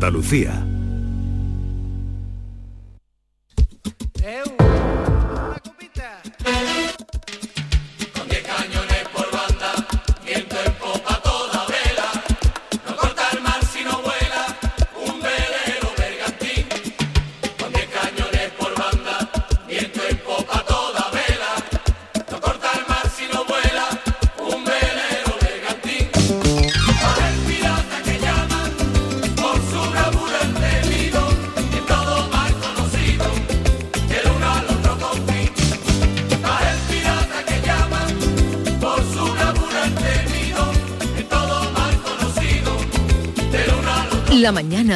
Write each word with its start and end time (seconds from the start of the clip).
Andalucía. 0.00 0.70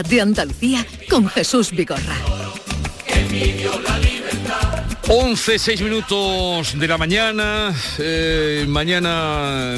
De 0.03 0.21
Andalucía 0.21 0.85
con 1.09 1.29
Jesús 1.29 1.71
Vigorra. 1.71 2.17
11, 5.07 5.59
6 5.59 5.83
minutos 5.83 6.79
de 6.79 6.89
la 6.89 6.97
mañana, 6.97 7.75
eh, 7.99 8.65
mañana 8.67 9.75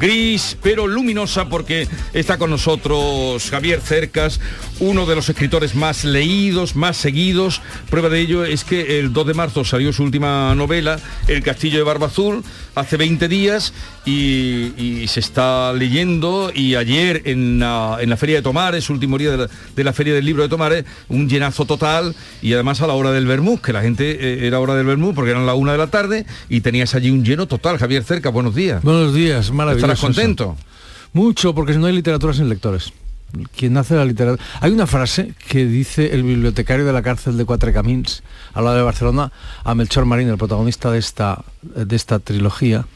gris 0.00 0.56
pero 0.60 0.88
luminosa 0.88 1.48
porque 1.48 1.86
está 2.12 2.38
con 2.38 2.50
nosotros 2.50 3.48
Javier 3.50 3.80
Cercas, 3.80 4.40
uno 4.84 5.06
de 5.06 5.14
los 5.14 5.28
escritores 5.28 5.74
más 5.74 6.04
leídos, 6.04 6.76
más 6.76 6.96
seguidos. 6.98 7.62
Prueba 7.88 8.10
de 8.10 8.20
ello 8.20 8.44
es 8.44 8.64
que 8.64 8.98
el 8.98 9.12
2 9.12 9.26
de 9.26 9.34
marzo 9.34 9.64
salió 9.64 9.92
su 9.92 10.02
última 10.02 10.54
novela, 10.54 10.98
El 11.26 11.42
Castillo 11.42 11.78
de 11.78 11.84
Barba 11.84 12.08
Azul, 12.08 12.44
hace 12.74 12.96
20 12.96 13.28
días 13.28 13.72
y, 14.04 15.04
se 15.08 15.20
está 15.20 15.72
leyendo 15.72 16.50
y 16.54 16.74
ayer 16.74 17.22
en 17.24 17.60
la, 17.60 17.98
Feria 18.18 18.36
de 18.36 18.42
Tomares, 18.42 18.90
último 18.90 19.16
día 19.16 19.36
de 19.36 19.84
la, 19.84 19.92
Feria 19.92 20.14
del 20.14 20.24
Libro 20.24 20.42
de 20.42 20.48
Tomares, 20.48 20.84
un 21.08 21.28
llenazo 21.28 21.64
total 21.64 22.14
y 22.42 22.52
además 22.52 22.80
a 22.80 22.86
la 22.86 22.94
hora 22.94 23.12
del 23.12 23.26
Bermú, 23.26 23.60
que 23.60 23.72
la 23.72 23.80
gente 23.80 24.10
eh, 24.10 24.46
era 24.46 24.60
hora 24.60 24.74
del 24.74 24.86
Bermú 24.86 25.14
porque 25.14 25.30
eran 25.30 25.46
la 25.46 25.54
una 25.54 25.72
de 25.72 25.78
la 25.78 25.86
tarde 25.86 26.26
y 26.48 26.60
tenías 26.60 26.94
allí 26.94 27.10
un 27.10 27.24
lleno 27.24 27.46
total. 27.46 27.78
Javier 27.78 28.04
Cerca, 28.04 28.30
buenos 28.30 28.54
días. 28.54 28.82
Buenos 28.82 29.14
días, 29.14 29.50
maravilloso. 29.50 29.92
¿Estarás 29.92 30.00
contento? 30.00 30.56
Mucho, 31.12 31.54
porque 31.54 31.74
no 31.74 31.86
hay 31.86 31.94
literatura 31.94 32.34
sin 32.34 32.48
lectores 32.48 32.92
hace 33.76 33.94
la. 33.94 34.36
Hay 34.60 34.72
una 34.72 34.86
frase 34.86 35.34
que 35.48 35.66
dice 35.66 36.14
el 36.14 36.22
bibliotecario 36.22 36.84
de 36.84 36.92
la 36.92 37.02
cárcel 37.02 37.36
de 37.36 37.44
Cuatro 37.44 37.72
Camins, 37.72 38.22
al 38.52 38.64
lado 38.64 38.76
de 38.76 38.82
Barcelona, 38.82 39.32
a 39.62 39.74
Melchor 39.74 40.04
Marín, 40.04 40.28
el 40.28 40.38
protagonista 40.38 40.90
de 40.90 40.98
esta, 40.98 41.44
de 41.62 41.96
esta 41.96 42.18
trilogía, 42.18 42.86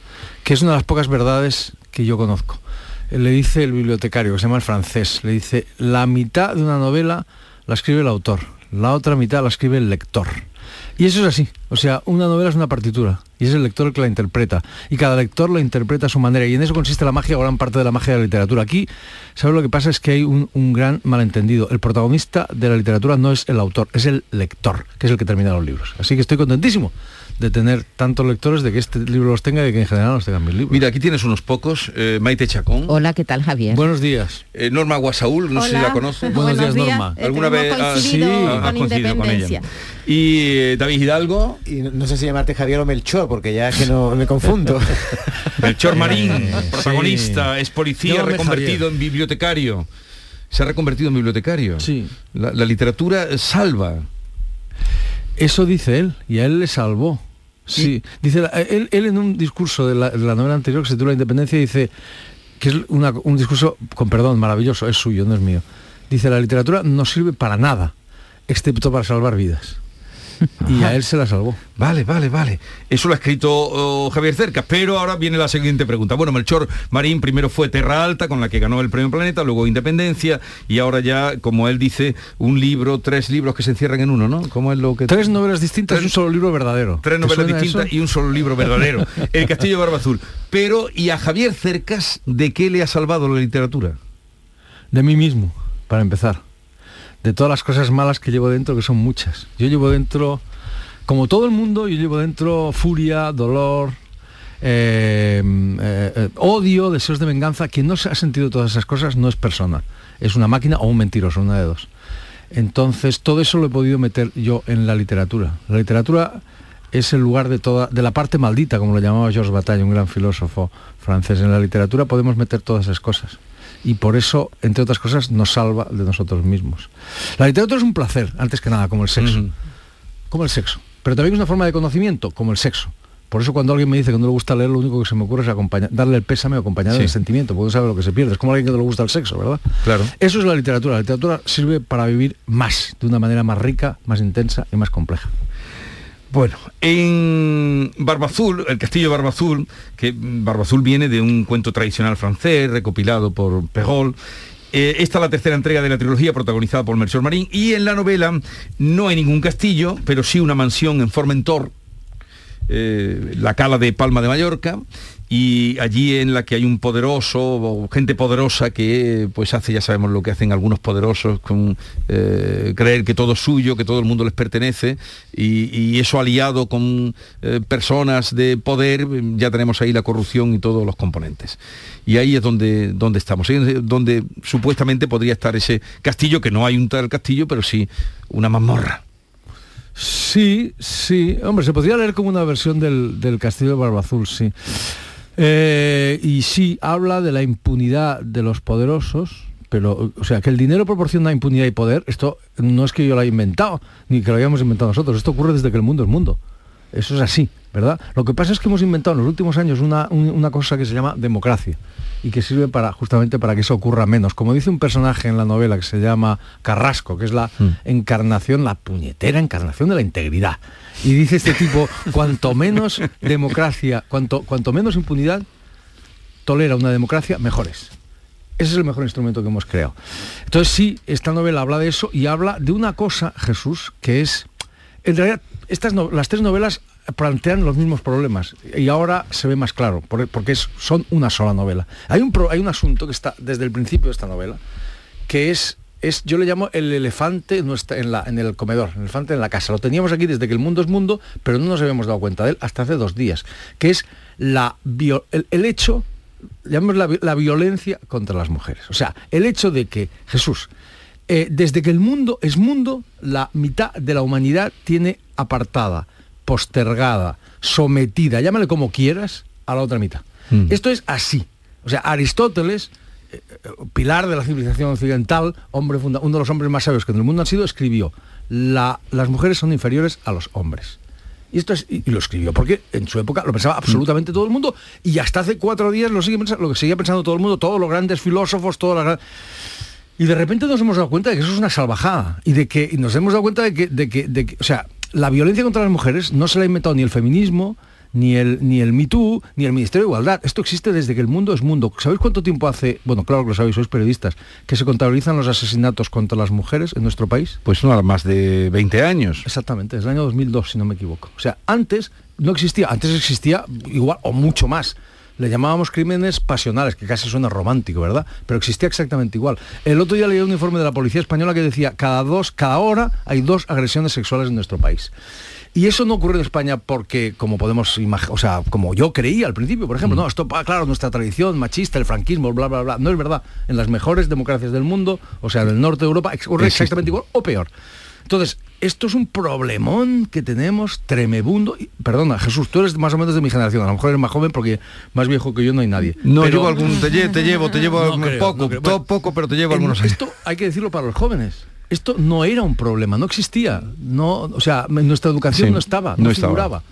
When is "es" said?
0.55-0.63, 11.21-11.27, 12.51-12.57, 13.47-13.55, 19.91-20.01, 23.33-23.49, 23.93-24.07, 25.07-25.11, 43.69-43.77, 47.61-47.71, 62.71-62.77, 64.89-64.97, 65.35-65.41, 84.73-84.79, 109.29-109.37, 110.21-110.37, 116.93-117.13, 127.79-127.85, 131.35-131.39, 135.43-135.49, 138.33-138.39, 140.39-140.47, 155.19-155.23, 173.33-173.39, 182.37-182.43, 202.85-202.93, 206.03-206.09, 207.15-207.21, 208.53-208.61, 217.25-217.33, 228.73-228.77, 234.21-234.47, 245.51-245.79, 246.01-246.23, 250.81-250.87, 253.91-254.05, 262.43-262.57, 270.91-271.03, 281.73-281.87, 291.53-291.59, 301.53-301.63, 309.97-310.05, 333.11-333.17, 339.07-339.15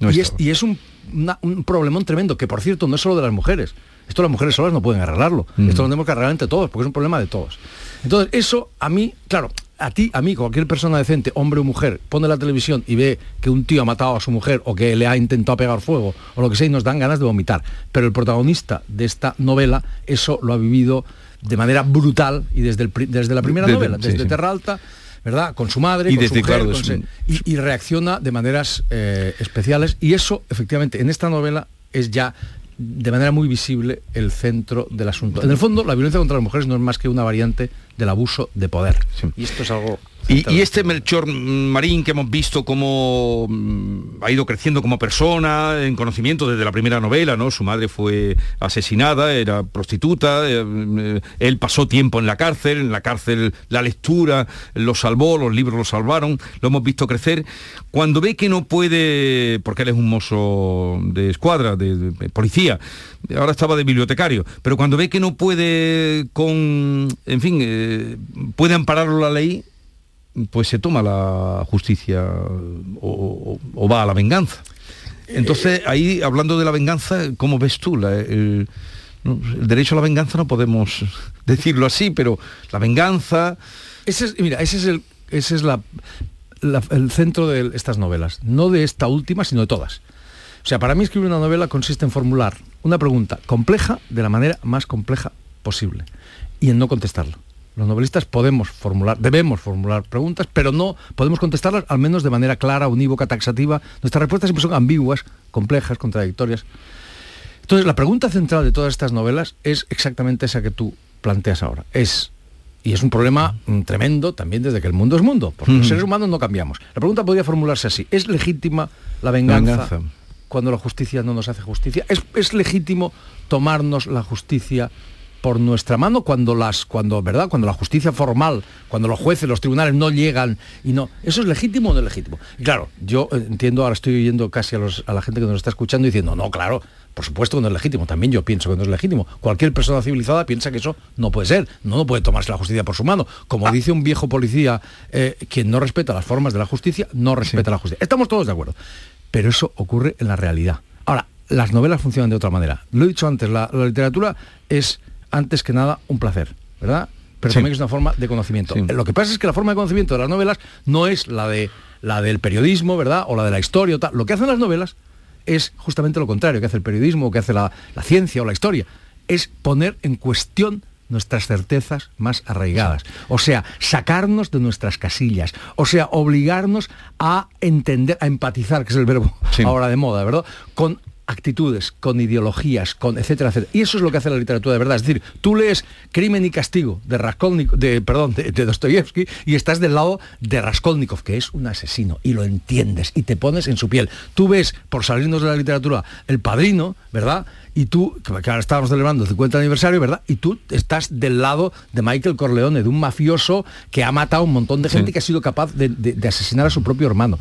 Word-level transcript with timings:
y, 0.00 0.50
Es, 0.50 0.62
un, 0.62 0.78
problemón 1.64 2.04
tremendo, 2.04 2.36
que 2.36 2.46
por 2.46 2.60
cierto 2.60 2.86
no 2.86 2.96
es 2.96 3.00
solo 3.00 3.16
de 3.16 3.22
las 3.22 3.32
mujeres. 3.32 3.74
Esto 4.08 4.22
las 4.22 4.30
mujeres 4.30 4.54
solas 4.54 4.72
no 4.72 4.82
pueden 4.82 5.00
arreglarlo. 5.00 5.46
Mm. 5.56 5.68
Esto 5.68 5.82
lo 5.82 5.88
tenemos 5.88 6.04
que 6.04 6.12
arreglar 6.12 6.32
entre 6.32 6.48
todos, 6.48 6.68
porque 6.68 6.82
es 6.82 6.86
un 6.86 6.92
problema 6.92 7.18
de 7.18 7.26
todos. 7.26 7.58
Entonces, 8.02 8.28
eso 8.32 8.70
a 8.78 8.88
mí, 8.88 9.14
claro, 9.28 9.50
a 9.82 9.90
ti, 9.90 10.10
a 10.12 10.22
mí, 10.22 10.34
cualquier 10.34 10.66
persona 10.66 10.98
decente, 10.98 11.32
hombre 11.34 11.60
o 11.60 11.64
mujer, 11.64 12.00
pone 12.08 12.28
la 12.28 12.38
televisión 12.38 12.84
y 12.86 12.94
ve 12.94 13.18
que 13.40 13.50
un 13.50 13.64
tío 13.64 13.82
ha 13.82 13.84
matado 13.84 14.16
a 14.16 14.20
su 14.20 14.30
mujer 14.30 14.62
o 14.64 14.74
que 14.74 14.94
le 14.94 15.06
ha 15.06 15.16
intentado 15.16 15.56
pegar 15.56 15.80
fuego 15.80 16.14
o 16.34 16.40
lo 16.40 16.48
que 16.48 16.56
sea 16.56 16.66
y 16.66 16.70
nos 16.70 16.84
dan 16.84 16.98
ganas 16.98 17.18
de 17.18 17.24
vomitar. 17.24 17.62
Pero 17.90 18.06
el 18.06 18.12
protagonista 18.12 18.82
de 18.88 19.04
esta 19.04 19.34
novela, 19.38 19.82
eso 20.06 20.38
lo 20.42 20.52
ha 20.52 20.56
vivido 20.56 21.04
de 21.42 21.56
manera 21.56 21.82
brutal 21.82 22.44
y 22.54 22.60
desde, 22.60 22.84
el, 22.84 22.92
desde 23.08 23.34
la 23.34 23.42
primera 23.42 23.66
novela, 23.66 23.98
desde 23.98 24.24
Terra 24.24 24.50
Alta, 24.50 24.78
¿verdad? 25.24 25.54
Con 25.54 25.68
su 25.68 25.80
madre, 25.80 26.12
y 26.12 26.16
con 26.16 26.28
su 26.28 26.34
mujer, 26.36 27.02
y, 27.26 27.56
reacciona 27.56 28.20
de 28.20 28.30
maneras 28.30 28.84
eh, 28.90 29.34
especiales. 29.40 29.96
Y 30.00 30.14
eso, 30.14 30.42
efectivamente, 30.48 31.00
en 31.00 31.10
esta 31.10 31.28
novela 31.28 31.66
es 31.92 32.10
ya 32.10 32.34
de 32.82 33.10
manera 33.10 33.30
muy 33.30 33.48
visible 33.48 34.02
el 34.14 34.30
centro 34.30 34.88
del 34.90 35.08
asunto. 35.08 35.42
En 35.42 35.50
el 35.50 35.56
fondo, 35.56 35.84
la 35.84 35.94
violencia 35.94 36.18
contra 36.18 36.36
las 36.36 36.44
mujeres 36.44 36.66
no 36.66 36.74
es 36.74 36.80
más 36.80 36.98
que 36.98 37.08
una 37.08 37.22
variante 37.22 37.70
del 37.96 38.08
abuso 38.08 38.50
de 38.54 38.68
poder. 38.68 38.96
Y 39.36 39.44
esto 39.44 39.62
es 39.62 39.70
algo 39.70 39.98
y, 40.28 40.60
este 40.60 40.84
Melchor 40.84 41.26
Marín 41.26 42.04
que 42.04 42.12
hemos 42.12 42.30
visto 42.30 42.64
cómo 42.64 43.46
mm, 43.48 44.22
ha 44.22 44.30
ido 44.30 44.46
creciendo 44.46 44.82
como 44.82 44.98
persona, 44.98 45.84
en 45.84 45.96
conocimiento 45.96 46.48
desde 46.48 46.64
la 46.64 46.72
primera 46.72 47.00
novela, 47.00 47.36
¿no? 47.36 47.50
Su 47.50 47.64
madre 47.64 47.88
fue 47.88 48.36
asesinada, 48.60 49.34
era 49.34 49.62
prostituta, 49.62 50.48
eh, 50.48 50.64
eh, 50.64 51.20
él 51.38 51.58
pasó 51.58 51.88
tiempo 51.88 52.18
en 52.18 52.26
la 52.26 52.36
cárcel, 52.36 52.78
en 52.78 52.92
la 52.92 53.00
cárcel 53.00 53.54
la 53.68 53.82
lectura 53.82 54.46
lo 54.74 54.94
salvó, 54.94 55.38
los 55.38 55.54
libros 55.54 55.76
lo 55.76 55.84
salvaron, 55.84 56.38
lo 56.60 56.68
hemos 56.68 56.82
visto 56.82 57.06
crecer. 57.06 57.44
Cuando 57.90 58.20
ve 58.20 58.36
que 58.36 58.48
no 58.48 58.64
puede, 58.64 59.60
porque 59.60 59.82
él 59.82 59.88
es 59.88 59.94
un 59.94 60.08
mozo 60.08 61.00
de 61.04 61.30
escuadra, 61.30 61.76
de, 61.76 62.12
policía, 62.32 62.78
ahora 63.36 63.52
estaba 63.52 63.76
de 63.76 63.84
bibliotecario, 63.84 64.44
pero 64.62 64.76
cuando 64.76 64.96
ve 64.96 65.08
que 65.08 65.20
no 65.20 65.34
puede 65.34 66.26
con, 66.32 67.08
en 67.26 67.40
fin, 67.40 67.58
eh, 67.60 68.16
puede 68.56 68.74
ampararlo 68.74 69.18
la 69.18 69.30
ley, 69.30 69.64
pues 70.50 70.68
se 70.68 70.78
toma 70.78 71.02
la 71.02 71.64
justicia 71.68 72.24
o, 73.00 73.58
va 73.90 74.02
a 74.02 74.06
la 74.06 74.14
venganza. 74.14 74.62
Entonces, 75.28 75.82
ahí, 75.86 76.20
hablando 76.22 76.58
de 76.58 76.64
la 76.64 76.70
venganza, 76.70 77.30
¿cómo 77.36 77.58
ves 77.58 77.78
tú? 77.78 77.94
el, 78.06 78.68
derecho 79.24 79.94
a 79.94 79.96
la 79.96 80.02
venganza 80.02 80.36
no 80.36 80.46
podemos 80.46 81.04
decirlo 81.46 81.86
así, 81.86 82.10
pero 82.10 82.38
la 82.70 82.78
venganza... 82.78 83.56
Ese 84.04 84.26
es, 84.26 84.40
mira, 84.40 84.60
ese 84.60 84.78
es 84.78 84.84
el, 84.86 85.02
ese 85.30 85.54
es 85.54 85.62
la, 85.62 85.80
el 86.90 87.10
centro 87.10 87.46
de 87.46 87.70
estas 87.74 87.98
novelas, 87.98 88.40
no 88.42 88.68
de 88.68 88.82
esta 88.82 89.06
última, 89.06 89.44
sino 89.44 89.60
de 89.60 89.68
todas. 89.68 90.00
O 90.64 90.66
sea, 90.66 90.78
para 90.78 90.94
mí 90.94 91.04
escribir 91.04 91.28
una 91.28 91.38
novela 91.38 91.68
consiste 91.68 92.04
en 92.04 92.10
formular 92.10 92.56
una 92.82 92.98
pregunta 92.98 93.38
compleja 93.46 93.98
de 94.10 94.22
la 94.22 94.28
manera 94.28 94.58
más 94.62 94.86
compleja 94.86 95.32
posible 95.62 96.04
y 96.60 96.70
en 96.70 96.78
no 96.78 96.88
contestarla. 96.88 97.38
Los 97.74 97.88
novelistas 97.88 98.26
podemos 98.26 98.70
formular, 98.70 99.18
debemos 99.18 99.60
formular 99.60 100.02
preguntas, 100.02 100.46
pero 100.52 100.72
no 100.72 100.96
podemos 101.14 101.38
contestarlas 101.38 101.84
al 101.88 101.98
menos 101.98 102.22
de 102.22 102.30
manera 102.30 102.56
clara, 102.56 102.88
unívoca, 102.88 103.26
taxativa. 103.26 103.80
Nuestras 104.02 104.20
respuestas 104.20 104.48
siempre 104.48 104.62
son 104.62 104.74
ambiguas, 104.74 105.24
complejas, 105.50 105.96
contradictorias. 105.96 106.64
Entonces, 107.62 107.86
la 107.86 107.94
pregunta 107.94 108.28
central 108.28 108.64
de 108.64 108.72
todas 108.72 108.90
estas 108.90 109.12
novelas 109.12 109.54
es 109.64 109.86
exactamente 109.88 110.46
esa 110.46 110.60
que 110.60 110.70
tú 110.70 110.94
planteas 111.22 111.62
ahora. 111.62 111.86
Es, 111.94 112.30
y 112.82 112.92
es 112.92 113.02
un 113.02 113.08
problema 113.08 113.56
mm, 113.64 113.82
tremendo 113.82 114.34
también 114.34 114.62
desde 114.62 114.82
que 114.82 114.88
el 114.88 114.92
mundo 114.92 115.16
es 115.16 115.22
mundo, 115.22 115.54
porque 115.56 115.72
los 115.72 115.88
seres 115.88 116.02
humanos 116.02 116.28
no 116.28 116.38
cambiamos. 116.38 116.78
La 116.94 117.00
pregunta 117.00 117.24
podría 117.24 117.44
formularse 117.44 117.86
así. 117.86 118.06
¿Es 118.10 118.28
legítima 118.28 118.90
la 119.22 119.30
venganza, 119.30 120.00
cuando 120.48 120.70
la 120.70 120.76
justicia 120.76 121.22
no 121.22 121.32
nos 121.32 121.48
hace 121.48 121.62
justicia? 121.62 122.04
¿Es, 122.10 122.22
¿Es 122.34 122.52
legítimo 122.52 123.14
tomarnos 123.48 124.06
la 124.06 124.22
justicia 124.22 124.90
por 125.42 125.60
nuestra 125.60 125.98
mano 125.98 126.22
cuando 126.22 126.54
las 126.54 126.86
cuando 126.86 127.20
verdad 127.20 127.48
cuando 127.50 127.66
la 127.66 127.74
justicia 127.74 128.12
formal 128.12 128.64
cuando 128.88 129.08
los 129.08 129.20
jueces 129.20 129.48
los 129.48 129.60
tribunales 129.60 129.92
no 129.92 130.08
llegan 130.08 130.56
y 130.82 130.92
no 130.92 131.10
eso 131.22 131.42
es 131.42 131.46
legítimo 131.46 131.90
o 131.90 131.92
no 131.92 131.98
es 131.98 132.04
legítimo 132.04 132.38
y 132.58 132.62
claro 132.62 132.88
yo 133.04 133.28
entiendo 133.32 133.82
ahora 133.82 133.92
estoy 133.92 134.14
oyendo 134.14 134.50
casi 134.50 134.76
a, 134.76 134.78
los, 134.78 135.04
a 135.06 135.12
la 135.12 135.20
gente 135.20 135.40
que 135.40 135.46
nos 135.46 135.56
está 135.56 135.68
escuchando 135.70 136.06
diciendo 136.06 136.34
no 136.34 136.50
claro 136.50 136.80
Por 137.12 137.26
supuesto 137.26 137.58
que 137.58 137.60
no 137.60 137.68
es 137.68 137.74
legítimo, 137.74 138.06
también 138.06 138.32
yo 138.32 138.42
pienso 138.42 138.70
que 138.70 138.76
no 138.76 138.84
es 138.84 138.88
legítimo. 138.88 139.26
Cualquier 139.40 139.74
persona 139.74 140.00
civilizada 140.00 140.46
piensa 140.46 140.70
que 140.70 140.78
eso 140.78 140.96
no 141.18 141.30
puede 141.30 141.46
ser, 141.46 141.68
no, 141.84 141.96
no 141.98 142.06
puede 142.06 142.22
tomarse 142.22 142.50
la 142.50 142.56
justicia 142.56 142.84
por 142.84 142.94
su 142.94 143.04
mano. 143.04 143.26
Como 143.48 143.66
Ah. 143.66 143.70
dice 143.70 143.92
un 143.92 144.02
viejo 144.02 144.30
policía, 144.30 144.80
eh, 145.10 145.36
quien 145.50 145.70
no 145.70 145.78
respeta 145.78 146.14
las 146.14 146.24
formas 146.24 146.54
de 146.54 146.58
la 146.58 146.64
justicia, 146.64 147.06
no 147.12 147.34
respeta 147.34 147.70
la 147.70 147.76
justicia. 147.76 148.02
Estamos 148.02 148.28
todos 148.28 148.46
de 148.46 148.52
acuerdo. 148.52 148.74
Pero 149.30 149.50
eso 149.50 149.72
ocurre 149.76 150.16
en 150.20 150.28
la 150.28 150.36
realidad. 150.36 150.80
Ahora, 151.04 151.26
las 151.50 151.74
novelas 151.74 152.00
funcionan 152.00 152.30
de 152.30 152.36
otra 152.36 152.48
manera. 152.48 152.86
Lo 152.92 153.04
he 153.04 153.08
dicho 153.08 153.26
antes, 153.26 153.50
la, 153.50 153.68
la 153.74 153.84
literatura 153.84 154.34
es 154.70 154.98
antes 155.32 155.62
que 155.62 155.72
nada 155.72 155.98
un 156.08 156.18
placer, 156.18 156.54
¿verdad? 156.80 157.08
Pero 157.40 157.52
Sí. 157.52 157.56
también 157.56 157.72
es 157.72 157.78
una 157.80 157.88
forma 157.88 158.14
de 158.16 158.28
conocimiento. 158.28 158.74
Sí. 158.74 158.82
Lo 158.88 159.04
que 159.04 159.12
pasa 159.12 159.32
es 159.32 159.38
que 159.38 159.48
la 159.48 159.52
forma 159.52 159.72
de 159.72 159.76
conocimiento 159.76 160.14
de 160.14 160.20
las 160.20 160.28
novelas 160.28 160.58
no 160.86 161.08
es 161.08 161.26
la 161.26 161.48
de 161.48 161.70
la 162.02 162.22
del 162.22 162.38
periodismo, 162.38 162.96
¿verdad? 162.96 163.24
O 163.26 163.34
la 163.36 163.44
de 163.44 163.50
la 163.50 163.58
historia 163.58 163.96
o 163.96 163.98
tal. 163.98 164.14
Lo 164.14 164.26
que 164.26 164.32
hacen 164.34 164.46
las 164.46 164.58
novelas 164.58 164.94
es 165.46 165.72
justamente 165.76 166.20
lo 166.20 166.26
contrario 166.28 166.60
que 166.60 166.66
hace 166.66 166.76
el 166.76 166.82
periodismo, 166.84 167.26
o 167.26 167.30
que 167.32 167.38
hace 167.40 167.52
la, 167.52 167.72
la 167.96 168.02
ciencia 168.02 168.42
o 168.42 168.44
la 168.44 168.52
historia. 168.52 168.86
Es 169.28 169.48
poner 169.62 169.96
en 170.02 170.14
cuestión 170.16 170.84
nuestras 171.08 171.46
certezas 171.46 172.10
más 172.18 172.42
arraigadas. 172.46 173.02
O 173.28 173.38
sea, 173.38 173.64
sacarnos 173.80 174.50
de 174.50 174.60
nuestras 174.60 174.98
casillas. 174.98 175.52
O 175.76 175.84
sea, 175.84 176.06
obligarnos 176.12 176.90
a 177.18 177.48
entender, 177.60 178.16
a 178.20 178.26
empatizar, 178.26 178.84
que 178.84 178.92
es 178.92 178.96
el 178.96 179.04
verbo 179.04 179.36
Sí. 179.50 179.62
ahora 179.62 179.88
de 179.88 179.96
moda, 179.96 180.24
¿verdad? 180.24 180.44
Con 180.74 181.00
actitudes, 181.26 181.92
con 181.92 182.20
ideologías, 182.20 182.94
con 182.94 183.16
etcétera, 183.18 183.50
etcétera. 183.50 183.70
Y 183.72 183.80
eso 183.82 183.96
es 183.98 184.02
lo 184.02 184.10
que 184.10 184.18
hace 184.18 184.30
la 184.30 184.36
literatura 184.36 184.72
de 184.74 184.78
verdad. 184.78 184.96
Es 184.96 185.02
decir, 185.02 185.22
tú 185.40 185.54
lees 185.56 185.84
Crimen 186.10 186.44
y 186.44 186.50
Castigo 186.50 187.00
de 187.04 187.18
Raskolnikov, 187.18 187.78
de, 187.78 188.00
perdón, 188.00 188.34
de, 188.34 188.52
de 188.52 188.64
Dostoyevsky 188.64 189.26
y 189.46 189.54
estás 189.54 189.80
del 189.80 189.94
lado 189.94 190.20
de 190.40 190.60
Raskolnikov, 190.60 191.22
que 191.22 191.36
es 191.36 191.52
un 191.54 191.66
asesino, 191.66 192.18
y 192.22 192.32
lo 192.34 192.44
entiendes 192.44 193.12
y 193.14 193.22
te 193.22 193.36
pones 193.36 193.68
en 193.68 193.76
su 193.76 193.88
piel. 193.88 194.10
Tú 194.34 194.48
ves, 194.48 194.74
por 194.88 195.04
salirnos 195.04 195.42
de 195.42 195.48
la 195.48 195.56
literatura, 195.56 196.04
El 196.26 196.40
Padrino, 196.40 196.96
¿verdad? 197.12 197.46
Y 197.74 197.86
tú, 197.86 198.20
que 198.22 198.32
ahora 198.50 198.58
estábamos 198.60 198.90
celebrando 198.90 199.22
el 199.24 199.28
50 199.30 199.58
aniversario, 199.58 199.98
¿verdad? 199.98 200.20
Y 200.26 200.36
tú 200.36 200.58
estás 200.70 201.18
del 201.18 201.40
lado 201.40 201.72
de 201.94 202.02
Michael 202.02 202.36
Corleone, 202.36 202.82
de 202.82 202.88
un 202.88 203.00
mafioso 203.00 203.64
que 203.90 204.04
ha 204.04 204.12
matado 204.12 204.42
a 204.42 204.44
un 204.44 204.52
montón 204.52 204.82
de 204.82 204.90
gente 204.90 205.06
Sí. 205.06 205.12
que 205.14 205.18
ha 205.20 205.22
sido 205.22 205.40
capaz 205.40 205.72
de, 205.72 205.88
de- 205.88 206.12
de 206.12 206.28
asesinar 206.28 206.66
a 206.66 206.70
su 206.70 206.82
propio 206.82 207.06
hermano. 207.06 207.38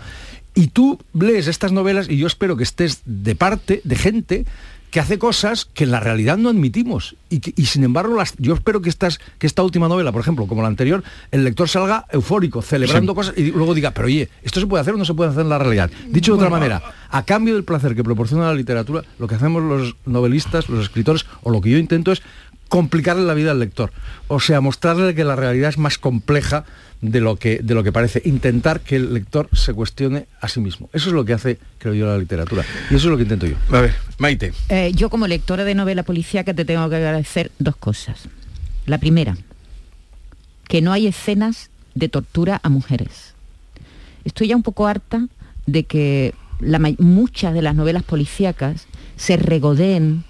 Y 0.54 0.68
tú 0.68 1.00
lees 1.14 1.48
estas 1.48 1.72
novelas 1.72 2.10
y 2.10 2.18
yo 2.18 2.28
espero 2.28 2.58
que 2.58 2.64
estés 2.64 3.02
de 3.06 3.36
parte 3.36 3.82
de 3.84 3.96
gente 3.96 4.46
que 4.90 5.00
hace 5.00 5.18
cosas 5.18 5.64
que 5.74 5.86
en 5.86 5.92
la 5.92 6.02
realidad 6.02 6.38
no 6.38 6.50
admitimos. 6.50 7.16
Y, 7.30 7.40
que- 7.40 7.54
y 7.56 7.68
sin 7.68 7.86
embargo, 7.86 8.14
las, 8.18 8.36
yo 8.38 8.54
espero 8.54 8.82
que, 8.82 8.90
estas, 8.90 9.22
que 9.40 9.48
esta 9.48 9.64
última 9.64 9.88
novela, 9.88 10.12
por 10.12 10.20
ejemplo, 10.20 10.48
como 10.48 10.62
la 10.62 10.68
anterior, 10.68 11.02
el 11.32 11.46
lector 11.46 11.70
salga 11.70 12.06
eufórico, 12.12 12.62
celebrando 12.62 13.14
Sí. 13.14 13.16
cosas 13.16 13.34
y 13.38 13.52
luego 13.52 13.74
diga, 13.74 13.92
pero 13.92 14.08
oye, 14.08 14.28
¿esto 14.44 14.60
se 14.60 14.68
puede 14.68 14.82
hacer 14.82 14.96
o 14.96 14.98
no 14.98 15.06
se 15.06 15.14
puede 15.14 15.30
hacer 15.30 15.44
en 15.44 15.50
la 15.50 15.60
realidad? 15.60 15.90
Dicho 16.10 16.34
de 16.34 16.40
otra 16.40 16.50
manera, 16.50 16.82
a 17.10 17.24
cambio 17.24 17.54
del 17.54 17.64
placer 17.64 17.96
que 17.96 18.04
proporciona 18.04 18.48
la 18.48 18.54
literatura, 18.54 19.04
lo 19.18 19.28
que 19.30 19.36
hacemos 19.36 19.64
los 19.64 19.96
novelistas, 20.06 20.68
los 20.68 20.84
escritores, 20.84 21.26
o 21.44 21.52
lo 21.52 21.62
que 21.62 21.70
yo 21.70 21.78
intento 21.78 22.12
es 22.12 22.22
complicarle 22.68 23.24
la 23.24 23.34
vida 23.34 23.52
al 23.52 23.60
lector. 23.60 23.94
O 24.28 24.42
sea, 24.42 24.60
mostrarle 24.60 25.16
que 25.16 25.24
la 25.24 25.38
realidad 25.38 25.70
es 25.70 25.78
más 25.78 25.98
compleja 25.98 26.66
de 27.02 27.20
lo 27.20 27.36
que, 27.36 27.60
de 27.60 27.74
lo 27.74 27.84
que 27.84 27.92
parece. 27.92 28.22
Intentar 28.26 28.82
que 28.82 28.96
el 28.96 29.14
lector 29.14 29.50
se 29.54 29.74
cuestione 29.74 30.28
a 30.40 30.48
sí 30.48 30.60
mismo. 30.60 30.90
Eso 30.94 31.10
es 31.10 31.14
lo 31.14 31.26
que 31.26 31.34
hace, 31.34 31.58
creo 31.78 31.94
yo, 31.94 32.06
la 32.06 32.18
literatura. 32.18 32.64
Y 32.90 32.96
eso 32.96 33.08
es 33.08 33.12
lo 33.12 33.18
que 33.18 33.24
intento 33.24 33.48
yo. 33.48 33.56
A 33.72 33.82
ver, 33.82 33.94
Maite. 34.18 34.54
Eh, 34.70 34.92
yo 34.96 35.10
como 35.10 35.28
lectora 35.28 35.64
de 35.64 35.76
novela 35.76 36.04
policíaca 36.04 36.54
te 36.54 36.66
tengo 36.66 36.88
que 36.90 36.96
agradecer 36.96 37.52
dos 37.60 37.76
cosas. 37.76 38.30
La 38.86 39.00
primera, 39.00 39.36
que 40.68 40.82
no 40.82 40.92
hay 40.92 41.08
escenas 41.08 41.70
de 41.96 42.08
tortura 42.08 42.60
a 42.64 42.70
mujeres. 42.70 43.34
Estoy 44.24 44.48
ya 44.50 44.56
un 44.56 44.64
poco 44.64 44.88
harta 44.88 45.28
de 45.66 45.84
que 45.84 46.34
la 46.60 46.80
muchas 47.00 47.54
de 47.54 47.62
las 47.62 47.76
novelas 47.76 48.04
policíacas 48.04 48.86
se 49.16 49.36
regodeen 49.36 50.24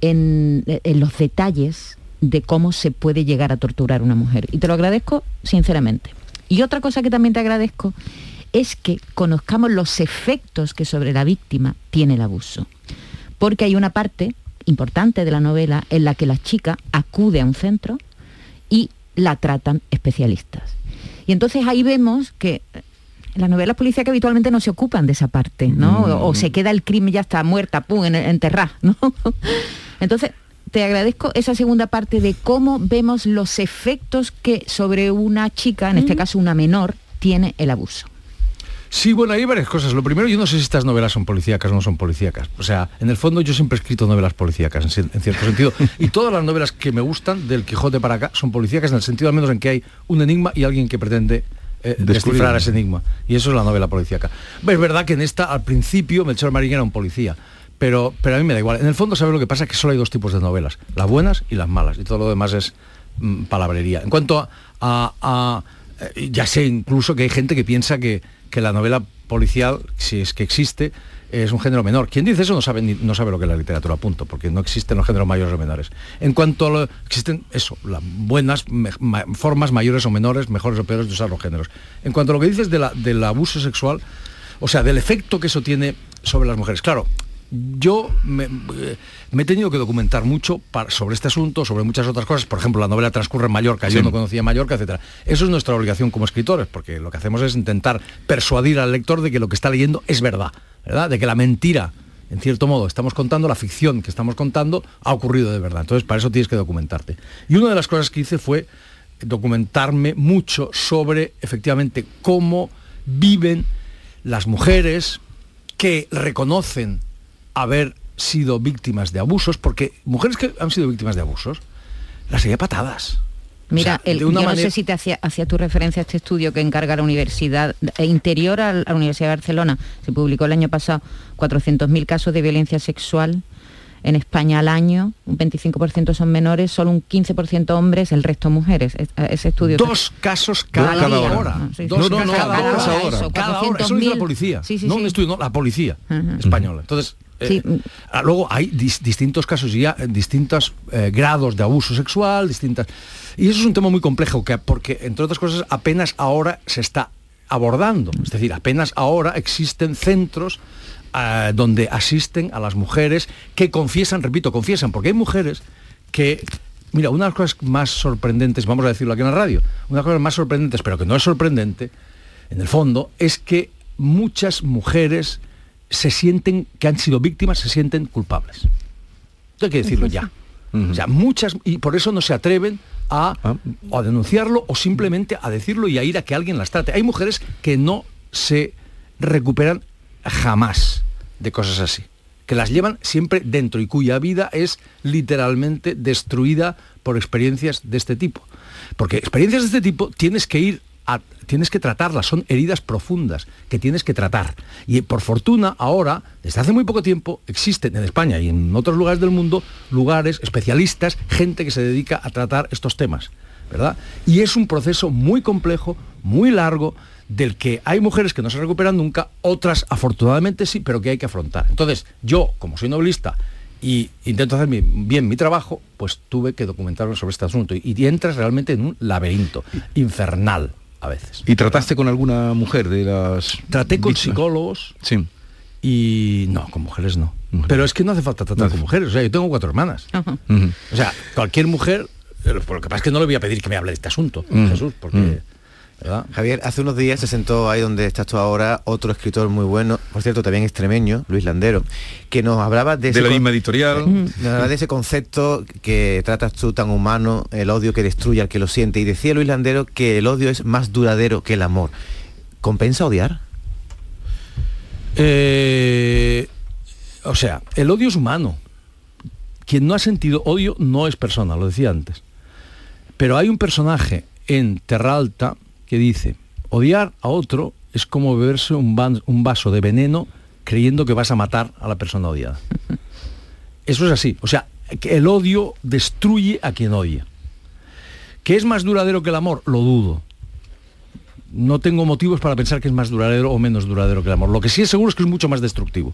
en, 0.00 0.64
en 0.66 1.00
los 1.00 1.16
detalles 1.16 1.98
de 2.30 2.42
cómo 2.42 2.72
se 2.72 2.90
puede 2.90 3.24
llegar 3.24 3.52
a 3.52 3.56
torturar 3.56 4.00
a 4.00 4.04
una 4.04 4.14
mujer. 4.14 4.46
Y 4.52 4.58
te 4.58 4.68
lo 4.68 4.74
agradezco 4.74 5.24
sinceramente. 5.42 6.10
Y 6.48 6.62
otra 6.62 6.80
cosa 6.80 7.02
que 7.02 7.10
también 7.10 7.32
te 7.32 7.40
agradezco 7.40 7.92
es 8.52 8.76
que 8.76 9.00
conozcamos 9.14 9.70
los 9.70 10.00
efectos 10.00 10.74
que 10.74 10.84
sobre 10.84 11.12
la 11.12 11.24
víctima 11.24 11.74
tiene 11.90 12.14
el 12.14 12.20
abuso. 12.20 12.66
Porque 13.38 13.64
hay 13.64 13.76
una 13.76 13.90
parte 13.90 14.34
importante 14.64 15.24
de 15.24 15.30
la 15.30 15.40
novela 15.40 15.84
en 15.90 16.04
la 16.04 16.14
que 16.14 16.26
la 16.26 16.38
chica 16.38 16.78
acude 16.92 17.40
a 17.40 17.44
un 17.44 17.54
centro 17.54 17.98
y 18.70 18.90
la 19.16 19.36
tratan 19.36 19.82
especialistas. 19.90 20.76
Y 21.26 21.32
entonces 21.32 21.66
ahí 21.66 21.82
vemos 21.82 22.32
que 22.38 22.62
las 23.34 23.50
novelas 23.50 23.76
policíacas 23.76 24.12
habitualmente 24.12 24.50
no 24.50 24.60
se 24.60 24.70
ocupan 24.70 25.06
de 25.06 25.12
esa 25.12 25.28
parte, 25.28 25.68
¿no? 25.68 26.02
O, 26.02 26.28
o 26.28 26.34
se 26.34 26.52
queda 26.52 26.70
el 26.70 26.82
crimen 26.82 27.12
ya 27.12 27.22
está 27.22 27.42
muerta, 27.42 27.80
pum, 27.80 28.04
en, 28.04 28.14
enterrada, 28.14 28.72
¿no? 28.82 28.96
Entonces, 30.00 30.30
te 30.74 30.82
agradezco 30.82 31.30
esa 31.34 31.54
segunda 31.54 31.86
parte 31.86 32.20
de 32.20 32.34
cómo 32.34 32.80
vemos 32.80 33.26
los 33.26 33.60
efectos 33.60 34.32
que 34.32 34.64
sobre 34.66 35.12
una 35.12 35.48
chica, 35.48 35.88
en 35.88 35.98
este 35.98 36.16
caso 36.16 36.36
una 36.36 36.52
menor, 36.52 36.96
tiene 37.20 37.54
el 37.58 37.70
abuso. 37.70 38.08
Sí, 38.90 39.12
bueno, 39.12 39.34
hay 39.34 39.44
varias 39.44 39.68
cosas. 39.68 39.92
Lo 39.92 40.02
primero, 40.02 40.26
yo 40.26 40.36
no 40.36 40.48
sé 40.48 40.56
si 40.56 40.62
estas 40.62 40.84
novelas 40.84 41.12
son 41.12 41.26
policíacas 41.26 41.70
o 41.70 41.74
no 41.76 41.80
son 41.80 41.96
policíacas. 41.96 42.50
O 42.58 42.64
sea, 42.64 42.90
en 42.98 43.08
el 43.08 43.16
fondo 43.16 43.40
yo 43.40 43.54
siempre 43.54 43.76
he 43.76 43.80
escrito 43.80 44.08
novelas 44.08 44.34
policíacas, 44.34 44.98
en, 44.98 45.10
en 45.14 45.20
cierto 45.20 45.44
sentido. 45.46 45.72
Y 46.00 46.08
todas 46.08 46.32
las 46.32 46.42
novelas 46.42 46.72
que 46.72 46.90
me 46.90 47.00
gustan, 47.00 47.46
del 47.46 47.62
Quijote 47.62 48.00
para 48.00 48.14
acá, 48.14 48.30
son 48.34 48.50
policíacas 48.50 48.90
en 48.90 48.96
el 48.96 49.02
sentido 49.02 49.28
al 49.28 49.34
menos 49.36 49.50
en 49.50 49.60
que 49.60 49.68
hay 49.68 49.84
un 50.08 50.22
enigma 50.22 50.50
y 50.56 50.64
alguien 50.64 50.88
que 50.88 50.98
pretende 50.98 51.44
eh, 51.84 51.94
descifrar 52.00 52.56
ese 52.56 52.70
enigma. 52.70 53.00
Y 53.28 53.36
eso 53.36 53.50
es 53.50 53.54
la 53.54 53.62
novela 53.62 53.86
policíaca. 53.86 54.28
Es 54.66 54.78
verdad 54.80 55.04
que 55.04 55.12
en 55.12 55.20
esta, 55.20 55.44
al 55.44 55.62
principio, 55.62 56.24
Melchor 56.24 56.50
Marín 56.50 56.72
era 56.72 56.82
un 56.82 56.90
policía. 56.90 57.36
Pero, 57.84 58.14
pero 58.22 58.36
a 58.36 58.38
mí 58.38 58.44
me 58.44 58.54
da 58.54 58.60
igual. 58.60 58.80
En 58.80 58.86
el 58.86 58.94
fondo, 58.94 59.14
¿sabes 59.14 59.34
lo 59.34 59.38
que 59.38 59.46
pasa? 59.46 59.66
Que 59.66 59.74
solo 59.74 59.92
hay 59.92 59.98
dos 59.98 60.08
tipos 60.08 60.32
de 60.32 60.40
novelas. 60.40 60.78
Las 60.96 61.06
buenas 61.06 61.44
y 61.50 61.54
las 61.56 61.68
malas. 61.68 61.98
Y 61.98 62.04
todo 62.04 62.16
lo 62.16 62.30
demás 62.30 62.54
es 62.54 62.72
mm, 63.18 63.42
palabrería. 63.44 64.00
En 64.00 64.08
cuanto 64.08 64.48
a... 64.80 65.62
eh, 66.16 66.30
ya 66.30 66.46
sé 66.46 66.64
incluso 66.64 67.14
que 67.14 67.24
hay 67.24 67.28
gente 67.28 67.54
que 67.54 67.62
piensa 67.62 67.98
que, 67.98 68.22
que 68.48 68.62
la 68.62 68.72
novela 68.72 69.02
policial, 69.28 69.80
si 69.98 70.22
es 70.22 70.32
que 70.32 70.42
existe, 70.42 70.92
es 71.30 71.52
un 71.52 71.60
género 71.60 71.82
menor. 71.84 72.08
Quien 72.08 72.24
dice 72.24 72.40
eso 72.40 72.54
no 72.54 72.62
sabe, 72.62 72.80
no 72.80 73.14
sabe 73.14 73.30
lo 73.32 73.38
que 73.38 73.44
es 73.44 73.50
la 73.50 73.56
literatura, 73.58 73.96
punto, 73.96 74.24
porque 74.24 74.50
no 74.50 74.60
existen 74.60 74.96
los 74.96 75.06
géneros 75.06 75.28
mayores 75.28 75.52
o 75.52 75.58
menores. 75.58 75.90
En 76.20 76.32
cuanto 76.32 76.68
a 76.68 76.70
lo, 76.70 76.88
existen 77.04 77.44
eso, 77.50 77.76
las 77.84 78.00
buenas 78.02 78.64
formas 79.34 79.72
mayores 79.72 80.06
o 80.06 80.10
menores, 80.10 80.48
mejores 80.48 80.78
o 80.80 80.84
peores 80.84 81.06
de 81.08 81.12
usar 81.12 81.28
los 81.28 81.38
géneros. 81.42 81.68
En 82.02 82.12
cuanto 82.12 82.32
a 82.32 82.34
lo 82.36 82.40
que 82.40 82.46
dices 82.48 82.70
de 82.70 82.78
la- 82.78 82.92
del 82.94 83.22
abuso 83.24 83.60
sexual, 83.60 84.00
o 84.60 84.68
sea, 84.68 84.82
del 84.82 84.96
efecto 84.96 85.38
que 85.38 85.48
eso 85.48 85.60
tiene 85.60 85.96
sobre 86.22 86.48
las 86.48 86.56
mujeres. 86.56 86.80
Claro, 86.80 87.06
yo 87.50 88.10
me, 88.24 88.44
eh, 88.44 88.96
me 89.30 89.42
he 89.42 89.46
tenido 89.46 89.70
que 89.70 89.78
documentar 89.78 90.24
mucho 90.24 90.58
para- 90.70 90.90
sobre 90.90 91.14
este 91.14 91.28
asunto, 91.28 91.64
sobre 91.64 91.84
muchas 91.84 92.06
otras 92.06 92.26
cosas. 92.26 92.46
Por 92.46 92.58
ejemplo, 92.58 92.80
la 92.80 92.88
novela 92.88 93.10
transcurre 93.10 93.46
en 93.46 93.52
Mallorca, 93.52 93.88
yo 93.88 94.02
no 94.02 94.10
conocía 94.10 94.42
Mallorca, 94.42 94.74
etcétera. 94.74 95.00
Eso 95.24 95.44
es 95.44 95.50
nuestra 95.50 95.74
obligación 95.74 96.10
como 96.10 96.24
escritores, 96.24 96.66
porque 96.66 96.98
lo 96.98 97.10
que 97.10 97.18
hacemos 97.18 97.42
es 97.42 97.54
intentar 97.54 98.00
persuadir 98.26 98.78
al 98.80 98.92
lector 98.92 99.20
de 99.20 99.30
que 99.30 99.38
lo 99.38 99.48
que 99.48 99.54
está 99.54 99.70
leyendo 99.70 100.02
es 100.06 100.20
verdad, 100.20 100.52
¿verdad? 100.84 101.10
De 101.10 101.18
que 101.18 101.26
la 101.26 101.34
mentira, 101.34 101.92
en 102.30 102.40
cierto 102.40 102.66
modo, 102.66 102.86
estamos 102.86 103.14
contando, 103.14 103.46
la 103.46 103.54
ficción 103.54 104.02
que 104.02 104.10
estamos 104.10 104.34
contando 104.34 104.82
ha 105.02 105.12
ocurrido 105.12 105.52
de 105.52 105.58
verdad. 105.60 105.82
Entonces, 105.82 106.06
para 106.06 106.18
eso 106.18 106.30
tienes 106.30 106.48
que 106.48 106.56
documentarte. 106.56 107.16
Y 107.48 107.56
una 107.56 107.68
de 107.68 107.74
las 107.76 107.86
cosas 107.86 108.10
que 108.10 108.20
hice 108.20 108.38
fue 108.38 108.66
documentarme 109.20 110.14
mucho 110.14 110.70
sobre 110.72 111.34
efectivamente 111.40 112.04
cómo 112.20 112.68
viven 113.06 113.64
las 114.24 114.46
mujeres 114.46 115.20
que 115.76 116.08
reconocen 116.10 117.00
haber 117.54 117.94
sido 118.16 118.60
víctimas 118.60 119.12
de 119.12 119.20
abusos, 119.20 119.58
porque 119.58 119.92
mujeres 120.04 120.36
que 120.36 120.54
han 120.60 120.70
sido 120.70 120.88
víctimas 120.88 121.14
de 121.16 121.22
abusos, 121.22 121.58
las 122.30 122.44
hay 122.44 122.52
a 122.52 122.58
patadas. 122.58 123.18
Mira, 123.70 123.94
O 123.96 124.02
sea, 124.04 124.12
el- 124.12 124.18
de 124.18 124.24
una 124.26 124.34
yo 124.40 124.40
no 124.42 124.50
manera- 124.50 124.68
sé 124.68 124.74
si 124.74 124.84
te 124.84 124.92
hacía, 124.92 125.18
hacía 125.22 125.46
tu 125.46 125.56
referencia 125.56 126.00
a 126.00 126.02
este 126.02 126.18
estudio 126.18 126.52
que 126.52 126.60
encarga 126.60 126.96
la 126.96 127.02
Universidad 127.02 127.74
eh, 127.98 128.04
Interior 128.04 128.60
a 128.60 128.72
la 128.72 128.94
Universidad 128.94 129.30
de 129.30 129.36
Barcelona. 129.36 129.78
Se 130.04 130.12
publicó 130.12 130.44
el 130.44 130.52
año 130.52 130.68
pasado 130.68 131.00
400.000 131.36 132.06
casos 132.06 132.32
de 132.34 132.42
violencia 132.42 132.78
sexual 132.78 133.42
en 134.02 134.16
España 134.16 134.58
al 134.58 134.68
año. 134.68 135.12
Un 135.24 135.38
25% 135.38 136.12
son 136.14 136.30
menores, 136.30 136.70
solo 136.70 136.90
un 136.90 137.02
15% 137.02 137.70
hombres, 137.74 138.12
el 138.12 138.22
resto 138.22 138.50
mujeres. 138.50 138.94
Es- 138.96 139.08
eh, 139.16 139.28
Ese 139.30 139.48
estudio... 139.48 139.76
Dos 139.78 140.12
casos 140.20 140.64
cada, 140.70 140.94
cada 140.94 141.18
hora. 141.20 141.38
hora. 141.38 141.68
Sí, 141.70 141.74
sí. 141.84 141.86
Dos 141.86 141.98
No, 141.98 142.08
no, 142.10 142.16
casos 142.18 142.26
no, 142.26 142.32
cada 142.36 142.60
hora. 142.60 142.76
Eso, 143.16 143.30
Cada 143.32 143.60
hora. 143.62 143.84
Eso 143.84 143.94
lo 143.94 144.00
dice 144.00 144.10
la 144.10 144.16
400.000. 144.16 144.18
policía. 144.18 144.62
Sí, 144.62 144.78
sí, 144.78 144.86
no 144.86 144.96
un 144.96 145.06
estudio, 145.06 145.26
no, 145.28 145.36
la 145.38 145.50
policía 145.50 145.96
Ajá. 146.08 146.36
española. 146.38 146.82
Entonces, 146.82 147.16
Sí. 147.48 147.62
ah, 148.10 148.22
luego 148.22 148.46
hay 148.50 148.70
dis- 148.70 149.00
distintos 149.00 149.46
casos 149.46 149.74
y 149.74 149.80
ya 149.80 149.96
eh, 149.98 150.06
distintos 150.08 150.72
eh, 150.92 151.10
grados 151.12 151.56
de 151.56 151.62
abuso 151.62 151.94
sexual, 151.94 152.48
distintas. 152.48 152.86
Y 153.36 153.48
eso 153.48 153.60
es 153.60 153.66
un 153.66 153.72
tema 153.74 153.88
muy 153.88 154.00
complejo, 154.00 154.44
que, 154.44 154.58
porque, 154.58 154.98
entre 155.02 155.24
otras 155.24 155.38
cosas, 155.38 155.64
apenas 155.68 156.14
ahora 156.16 156.60
se 156.66 156.80
está 156.80 157.10
abordando. 157.48 158.10
Es 158.22 158.30
decir, 158.30 158.52
apenas 158.52 158.92
ahora 158.96 159.32
existen 159.32 159.94
centros 159.96 160.60
ah, 161.12 161.52
donde 161.54 161.88
asisten 161.90 162.50
a 162.52 162.60
las 162.60 162.74
mujeres 162.74 163.28
que 163.54 163.70
confiesan, 163.70 164.22
repito, 164.22 164.52
confiesan, 164.52 164.92
porque 164.92 165.08
hay 165.08 165.14
mujeres 165.14 165.62
que 166.10 166.42
Mira, 166.92 167.10
una 167.10 167.24
de 167.24 167.30
las 167.30 167.34
cosas 167.36 167.56
más 167.60 167.90
sorprendentes, 167.90 168.66
vamos 168.66 168.84
a 168.84 168.88
decirlo 168.88 169.14
aquí 169.14 169.22
en 169.22 169.26
la 169.26 169.34
radio, 169.34 169.60
una 169.88 169.96
de 169.96 169.96
las 169.96 170.04
cosas 170.04 170.20
más 170.20 170.34
sorprendentes, 170.34 170.80
pero 170.80 170.96
que 170.96 171.04
no 171.04 171.16
es 171.16 171.24
sorprendente, 171.24 171.90
en 172.50 172.60
el 172.60 172.68
fondo, 172.68 173.10
es 173.18 173.40
que 173.40 173.70
muchas 173.98 174.62
mujeres 174.62 175.40
se 175.94 176.10
sienten, 176.10 176.66
que 176.78 176.88
han 176.88 176.98
sido 176.98 177.20
víctimas, 177.20 177.58
se 177.58 177.68
sienten 177.68 178.06
culpables. 178.06 178.56
Esto 179.54 179.66
hay 179.66 179.70
que 179.70 179.82
decirlo 179.82 180.06
ya. 180.06 180.30
O 180.74 180.92
sea, 180.92 181.06
muchas, 181.06 181.56
y 181.62 181.78
por 181.78 181.94
eso 181.94 182.10
no 182.10 182.20
se 182.20 182.34
atreven 182.34 182.80
a, 183.08 183.36
Ah. 183.44 183.54
o 183.90 183.98
a 184.00 184.02
denunciarlo 184.02 184.64
o 184.66 184.74
simplemente 184.74 185.38
a 185.40 185.48
decirlo 185.48 185.86
y 185.86 185.98
a 185.98 186.02
ir 186.02 186.18
a 186.18 186.22
que 186.22 186.34
alguien 186.34 186.58
las 186.58 186.72
trate. 186.72 186.92
Hay 186.92 187.04
mujeres 187.04 187.40
que 187.62 187.76
no 187.76 188.04
se 188.32 188.74
recuperan 189.20 189.84
jamás 190.24 191.04
de 191.38 191.52
cosas 191.52 191.78
así, 191.78 192.02
que 192.46 192.56
las 192.56 192.70
llevan 192.70 192.98
siempre 193.02 193.40
dentro 193.44 193.80
y 193.80 193.86
cuya 193.86 194.18
vida 194.18 194.50
es 194.52 194.80
literalmente 195.04 195.94
destruida 195.94 196.76
por 197.04 197.16
experiencias 197.16 197.82
de 197.84 197.96
este 197.96 198.16
tipo. 198.16 198.42
Porque 198.96 199.18
experiencias 199.18 199.62
de 199.62 199.66
este 199.66 199.80
tipo 199.80 200.10
tienes 200.10 200.48
que 200.48 200.58
ir 200.58 200.82
a, 201.06 201.20
tienes 201.46 201.70
que 201.70 201.80
tratarlas, 201.80 202.26
son 202.26 202.44
heridas 202.48 202.80
profundas 202.80 203.46
que 203.68 203.78
tienes 203.78 204.04
que 204.04 204.14
tratar. 204.14 204.54
Y 204.86 205.00
por 205.02 205.20
fortuna 205.20 205.74
ahora, 205.78 206.22
desde 206.42 206.60
hace 206.60 206.72
muy 206.72 206.84
poco 206.84 207.02
tiempo, 207.02 207.40
existen 207.46 207.96
en 207.96 208.04
España 208.04 208.38
y 208.40 208.48
en 208.48 208.74
otros 208.74 208.96
lugares 208.96 209.20
del 209.20 209.30
mundo 209.30 209.62
lugares, 209.90 210.40
especialistas, 210.42 211.18
gente 211.28 211.64
que 211.64 211.70
se 211.70 211.82
dedica 211.82 212.20
a 212.22 212.30
tratar 212.30 212.68
estos 212.70 212.96
temas, 212.96 213.30
¿verdad? 213.70 213.96
Y 214.26 214.40
es 214.40 214.56
un 214.56 214.66
proceso 214.66 215.10
muy 215.10 215.42
complejo, 215.42 215.96
muy 216.22 216.50
largo, 216.50 216.94
del 217.28 217.56
que 217.56 217.80
hay 217.86 218.00
mujeres 218.00 218.34
que 218.34 218.42
no 218.42 218.50
se 218.50 218.58
recuperan 218.60 218.98
nunca, 218.98 219.28
otras 219.40 219.86
afortunadamente 219.88 220.66
sí, 220.66 220.80
pero 220.80 221.00
que 221.00 221.10
hay 221.10 221.18
que 221.18 221.26
afrontar. 221.26 221.66
Entonces, 221.70 222.04
yo, 222.22 222.50
como 222.58 222.76
soy 222.76 222.90
novelista 222.90 223.34
y 223.80 224.10
intento 224.26 224.56
hacer 224.56 224.68
mi- 224.68 224.82
bien 224.82 225.26
mi 225.26 225.36
trabajo, 225.36 225.80
pues 225.96 226.20
tuve 226.28 226.52
que 226.52 226.66
documentarme 226.66 227.16
sobre 227.16 227.30
este 227.32 227.46
asunto. 227.46 227.74
Y, 227.74 227.80
y 227.82 228.06
entras 228.06 228.36
realmente 228.36 228.74
en 228.74 228.82
un 228.82 228.96
laberinto 229.00 229.64
infernal 229.94 230.72
a 231.04 231.08
veces. 231.08 231.42
¿Y 231.46 231.56
trataste 231.56 231.94
con 231.96 232.08
alguna 232.08 232.54
mujer 232.54 232.88
de 232.88 233.04
las... 233.04 233.58
Traté 233.70 234.00
con 234.00 234.10
víctimas? 234.12 234.34
psicólogos 234.36 234.94
Sí. 235.02 235.26
y 235.82 236.46
no, 236.48 236.68
con 236.70 236.82
mujeres 236.82 237.16
no. 237.16 237.32
Mujeres. 237.50 237.68
Pero 237.68 237.84
es 237.84 237.94
que 237.94 238.04
no 238.04 238.12
hace 238.12 238.22
falta 238.22 238.44
tratar 238.44 238.58
No 238.58 238.64
hace 238.64 238.72
con 238.74 238.80
mujeres. 238.80 239.08
O 239.08 239.12
sea, 239.12 239.22
yo 239.22 239.30
tengo 239.30 239.48
cuatro 239.48 239.68
hermanas. 239.68 240.06
Ajá. 240.12 240.36
O 240.92 240.96
sea, 240.96 241.12
cualquier 241.34 241.66
mujer, 241.66 242.06
eh, 242.44 242.52
lo 242.52 242.60
que 242.80 242.88
pasa 242.88 242.96
es 242.96 243.02
que 243.02 243.10
no 243.10 243.20
le 243.20 243.26
voy 243.26 243.34
a 243.34 243.40
pedir 243.40 243.60
que 243.62 243.68
me 243.68 243.76
hable 243.76 243.90
de 243.90 243.94
este 243.94 244.08
asunto. 244.08 244.44
Jesús, 244.50 244.92
porque... 244.98 245.40
¿verdad? 246.00 246.26
Javier, 246.32 246.60
hace 246.64 246.80
unos 246.80 246.96
días 246.96 247.20
se 247.20 247.26
sentó 247.26 247.70
ahí 247.70 247.80
donde 247.80 248.06
estás 248.06 248.26
tú 248.26 248.36
ahora 248.36 248.82
otro 248.84 249.12
escritor 249.12 249.48
muy 249.48 249.64
bueno, 249.64 249.98
por 250.12 250.22
cierto 250.22 250.42
también 250.42 250.64
extremeño, 250.64 251.24
Luis 251.28 251.44
Landero, 251.44 251.82
que 252.30 252.42
nos 252.42 252.58
hablaba 252.58 252.96
de, 252.96 253.12
la 253.12 253.28
misma 253.28 253.50
editorial. 253.50 254.04
nos 254.06 254.36
hablaba 254.38 254.68
de 254.68 254.74
ese 254.74 254.86
concepto 254.86 255.64
que 255.82 256.22
tratas 256.24 256.52
tú 256.52 256.72
tan 256.72 256.90
humano, 256.90 257.46
el 257.50 257.70
odio 257.70 257.92
que 257.92 258.02
destruye 258.02 258.40
al 258.40 258.48
que 258.48 258.58
lo 258.58 258.66
siente. 258.66 259.00
Y 259.00 259.04
decía 259.04 259.34
Luis 259.34 259.46
Landero 259.46 259.86
que 259.86 260.18
el 260.18 260.26
odio 260.26 260.50
es 260.50 260.64
más 260.64 260.92
duradero 260.92 261.42
que 261.42 261.54
el 261.54 261.62
amor. 261.62 261.90
¿Compensa 262.60 263.06
odiar? 263.06 263.40
Eh, 265.16 266.48
o 267.24 267.34
sea, 267.34 267.62
el 267.76 267.90
odio 267.90 268.08
es 268.08 268.16
humano. 268.16 268.56
Quien 269.66 269.86
no 269.86 269.94
ha 269.94 269.98
sentido 269.98 270.42
odio 270.44 270.76
no 270.78 271.06
es 271.06 271.16
persona, 271.16 271.56
lo 271.56 271.66
decía 271.66 271.90
antes. 271.90 272.22
Pero 273.16 273.36
hay 273.36 273.48
un 273.48 273.58
personaje 273.58 274.24
en 274.46 274.80
Terra 274.84 275.16
Alta 275.16 275.56
que 275.94 275.98
dice, 276.00 276.34
odiar 276.70 277.12
a 277.20 277.28
otro 277.28 277.72
es 277.92 278.04
como 278.06 278.36
beberse 278.36 278.74
un, 278.74 278.96
van- 278.96 279.22
un 279.26 279.44
vaso 279.44 279.70
de 279.70 279.80
veneno 279.80 280.26
creyendo 280.64 281.04
que 281.06 281.12
vas 281.12 281.30
a 281.30 281.36
matar 281.36 281.72
a 281.78 281.86
la 281.86 281.94
persona 281.94 282.28
odiada. 282.28 282.58
Eso 283.86 284.06
es 284.06 284.12
así. 284.12 284.36
O 284.40 284.46
sea, 284.46 284.66
que 284.98 285.16
el 285.16 285.26
odio 285.28 285.74
destruye 285.82 286.58
a 286.62 286.72
quien 286.72 286.92
odia. 286.94 287.26
¿Que 288.42 288.56
es 288.56 288.64
más 288.64 288.82
duradero 288.82 289.22
que 289.22 289.30
el 289.30 289.36
amor? 289.36 289.62
Lo 289.66 289.78
dudo. 289.78 290.22
No 291.52 291.78
tengo 291.78 292.04
motivos 292.04 292.40
para 292.40 292.56
pensar 292.56 292.80
que 292.80 292.88
es 292.88 292.94
más 292.94 293.10
duradero 293.10 293.52
o 293.52 293.58
menos 293.58 293.86
duradero 293.86 294.22
que 294.22 294.28
el 294.30 294.32
amor. 294.34 294.48
Lo 294.50 294.60
que 294.60 294.68
sí 294.68 294.82
es 294.82 294.90
seguro 294.90 295.08
es 295.10 295.14
que 295.14 295.22
es 295.22 295.28
mucho 295.28 295.48
más 295.48 295.60
destructivo. 295.60 296.12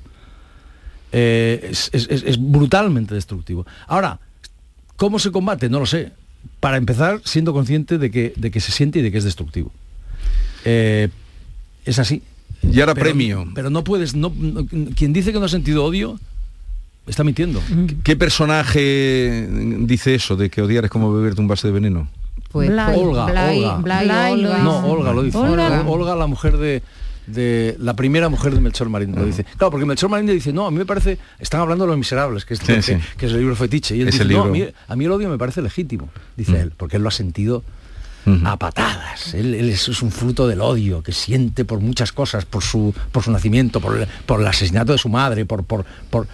Eh, 1.13 1.69
es- 1.71 1.91
es 1.95 2.37
brutalmente 2.39 3.15
destructivo. 3.15 3.65
Ahora, 3.87 4.21
¿cómo 4.97 5.19
se 5.19 5.33
combate? 5.33 5.69
No 5.71 5.81
lo 5.81 5.87
sé. 5.87 6.13
Para 6.61 6.77
empezar, 6.77 7.21
siendo 7.25 7.53
consciente 7.53 7.99
de 7.99 8.11
que, 8.11 8.33
de 8.37 8.51
que 8.51 8.61
se 8.61 8.71
siente 8.73 8.99
y 8.99 9.03
de 9.03 9.11
que 9.11 9.19
es 9.19 9.25
destructivo. 9.25 9.73
Eh, 10.65 11.09
es 11.85 11.99
así. 11.99 12.23
Y 12.63 12.81
ahora 12.81 12.95
Pero- 12.95 13.05
premio. 13.05 13.49
Pero 13.55 13.71
no 13.71 13.83
puedes, 13.83 14.15
no, 14.15 14.33
no- 14.37 14.67
quien 14.95 15.13
dice 15.13 15.33
que 15.33 15.39
no 15.39 15.47
ha 15.47 15.49
sentido 15.49 15.85
odio, 15.85 16.21
está 17.07 17.25
mintiendo. 17.25 17.63
¿Qué 18.05 18.15
personaje 18.17 19.49
dice 19.81 20.15
eso 20.15 20.37
de 20.37 20.51
que 20.51 20.61
odiar 20.63 20.85
es 20.85 20.91
como 20.91 21.13
beberte 21.13 21.41
un 21.41 21.49
vaso 21.49 21.67
de 21.67 21.73
veneno? 21.73 22.09
Pues, 22.53 22.69
Blay, 22.69 22.99
Olga, 22.99 23.27
Blay, 23.27 23.59
Olga. 23.65 23.77
Blay, 23.79 24.11
Olga. 24.45 24.59
No, 24.59 24.87
Olga 24.87 25.13
lo 25.13 25.23
dice. 25.23 25.39
Olga. 25.39 25.83
Olga, 25.87 26.17
la 26.17 26.27
mujer 26.27 26.59
de, 26.59 26.83
de- 27.33 27.77
la 27.79 27.95
primera 27.95 28.29
mujer 28.29 28.55
de 28.55 28.61
Melchor 28.61 28.89
Marín 28.89 29.15
lo 29.15 29.25
dice. 29.25 29.45
Claro, 29.57 29.71
porque 29.71 29.87
Melchor 29.87 30.11
Marín 30.11 30.27
dice, 30.27 30.53
no, 30.53 30.67
a 30.67 30.71
mí 30.71 30.79
me 30.79 30.87
parece, 30.87 31.19
están 31.39 31.61
hablando 31.61 31.85
de 31.85 31.89
los 31.89 31.99
miserables, 31.99 32.45
que 32.45 32.55
es, 32.55 32.61
Sí, 32.61 32.83
sí. 32.83 32.97
que 33.17 33.27
es 33.27 33.33
el 33.33 33.39
libro 33.39 33.57
fetiche. 33.57 33.97
Y 33.97 34.01
él 34.03 34.09
Es 34.09 34.15
dice, 34.15 34.23
el 34.25 34.31
no, 34.33 34.43
a 34.43 34.47
libro. 34.49 34.67
mí, 34.67 34.73
a 34.89 34.97
mí 34.97 35.05
el 35.05 35.13
odio 35.13 35.29
me 35.29 35.39
parece 35.39 35.63
legítimo, 35.63 36.09
dice 36.37 36.53
Mm. 36.53 36.57
él, 36.57 36.73
porque 36.77 36.97
él 36.97 37.03
lo 37.03 37.09
ha 37.09 37.13
sentido 37.13 37.63
a 38.45 38.57
patadas. 38.59 39.35
Él, 39.35 39.55
él 39.55 39.71
es, 39.71 39.89
es 39.89 40.03
un 40.03 40.13
fruto 40.13 40.47
del 40.47 40.61
odio 40.61 41.03
que 41.03 41.11
siente 41.11 41.65
por 41.65 41.81
muchas 41.81 42.13
cosas, 42.13 42.45
por 42.45 42.63
su, 42.63 42.95
por 43.11 43.25
su 43.25 43.33
nacimiento, 43.33 43.81
por 43.81 43.97
el, 43.99 44.07
por 44.27 44.41
el 44.41 44.47
asesinato 44.47 44.93
de 44.93 44.99
su 44.99 45.09
madre, 45.09 45.47
por, 45.47 45.65
por, 45.65 45.85
por... 46.11 46.29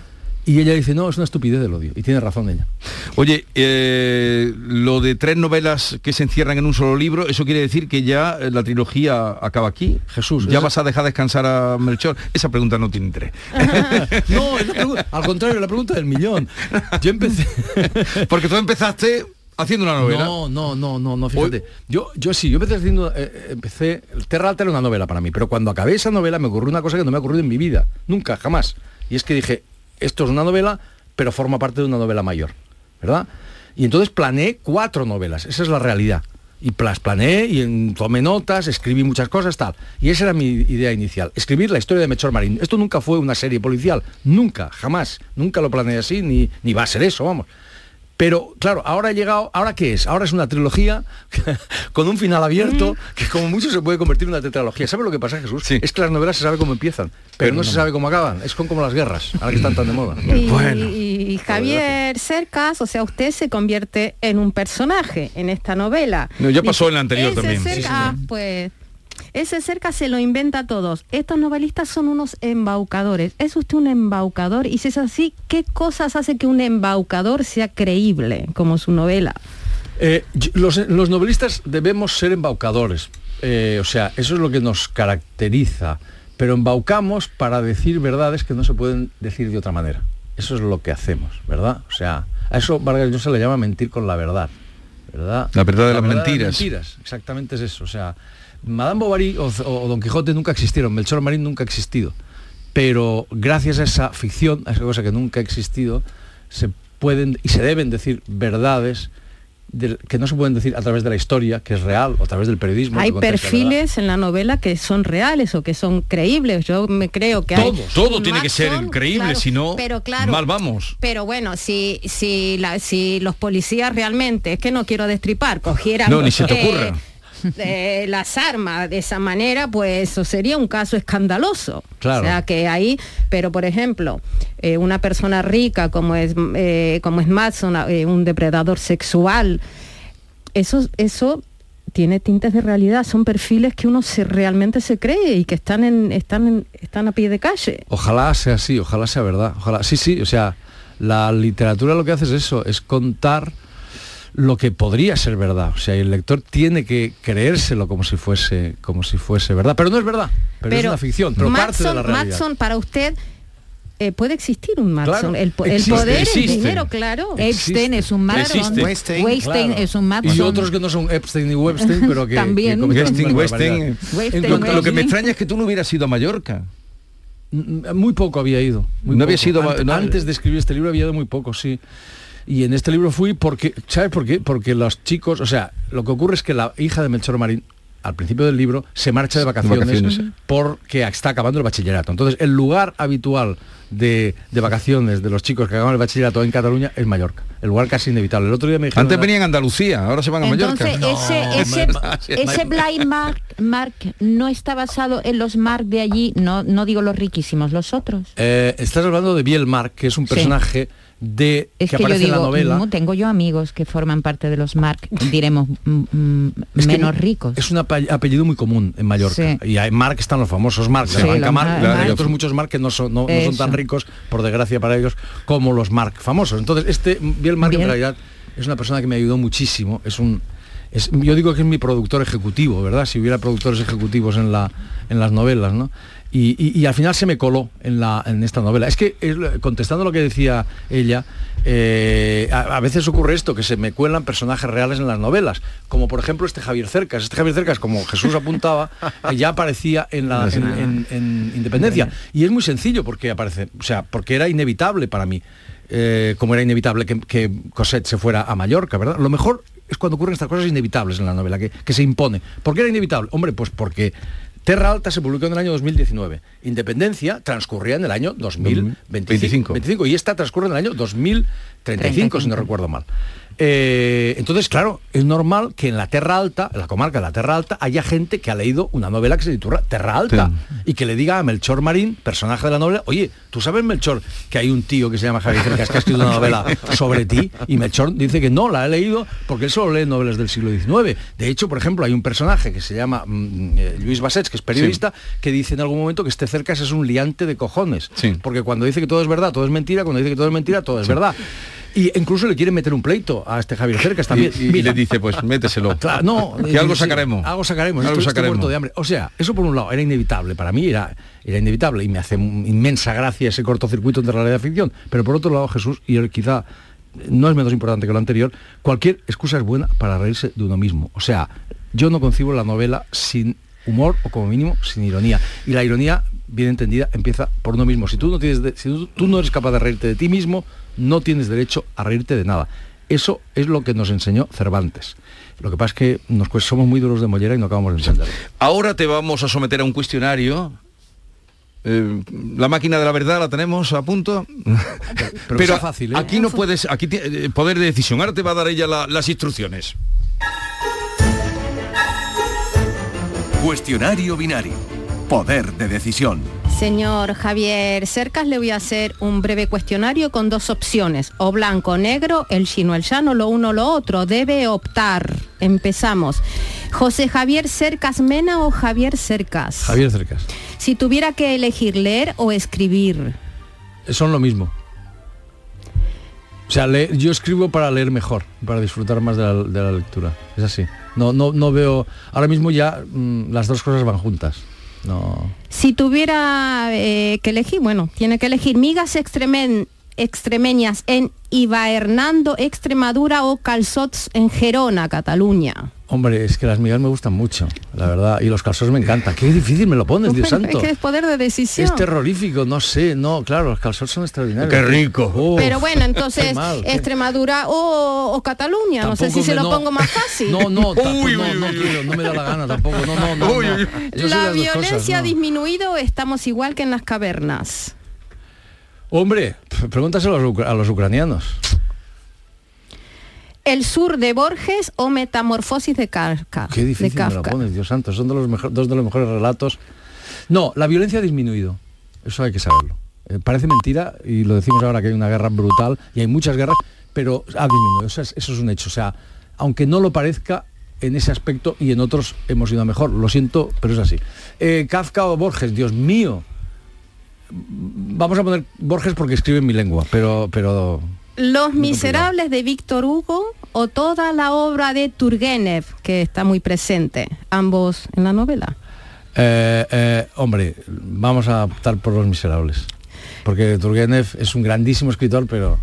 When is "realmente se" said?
144.24-144.98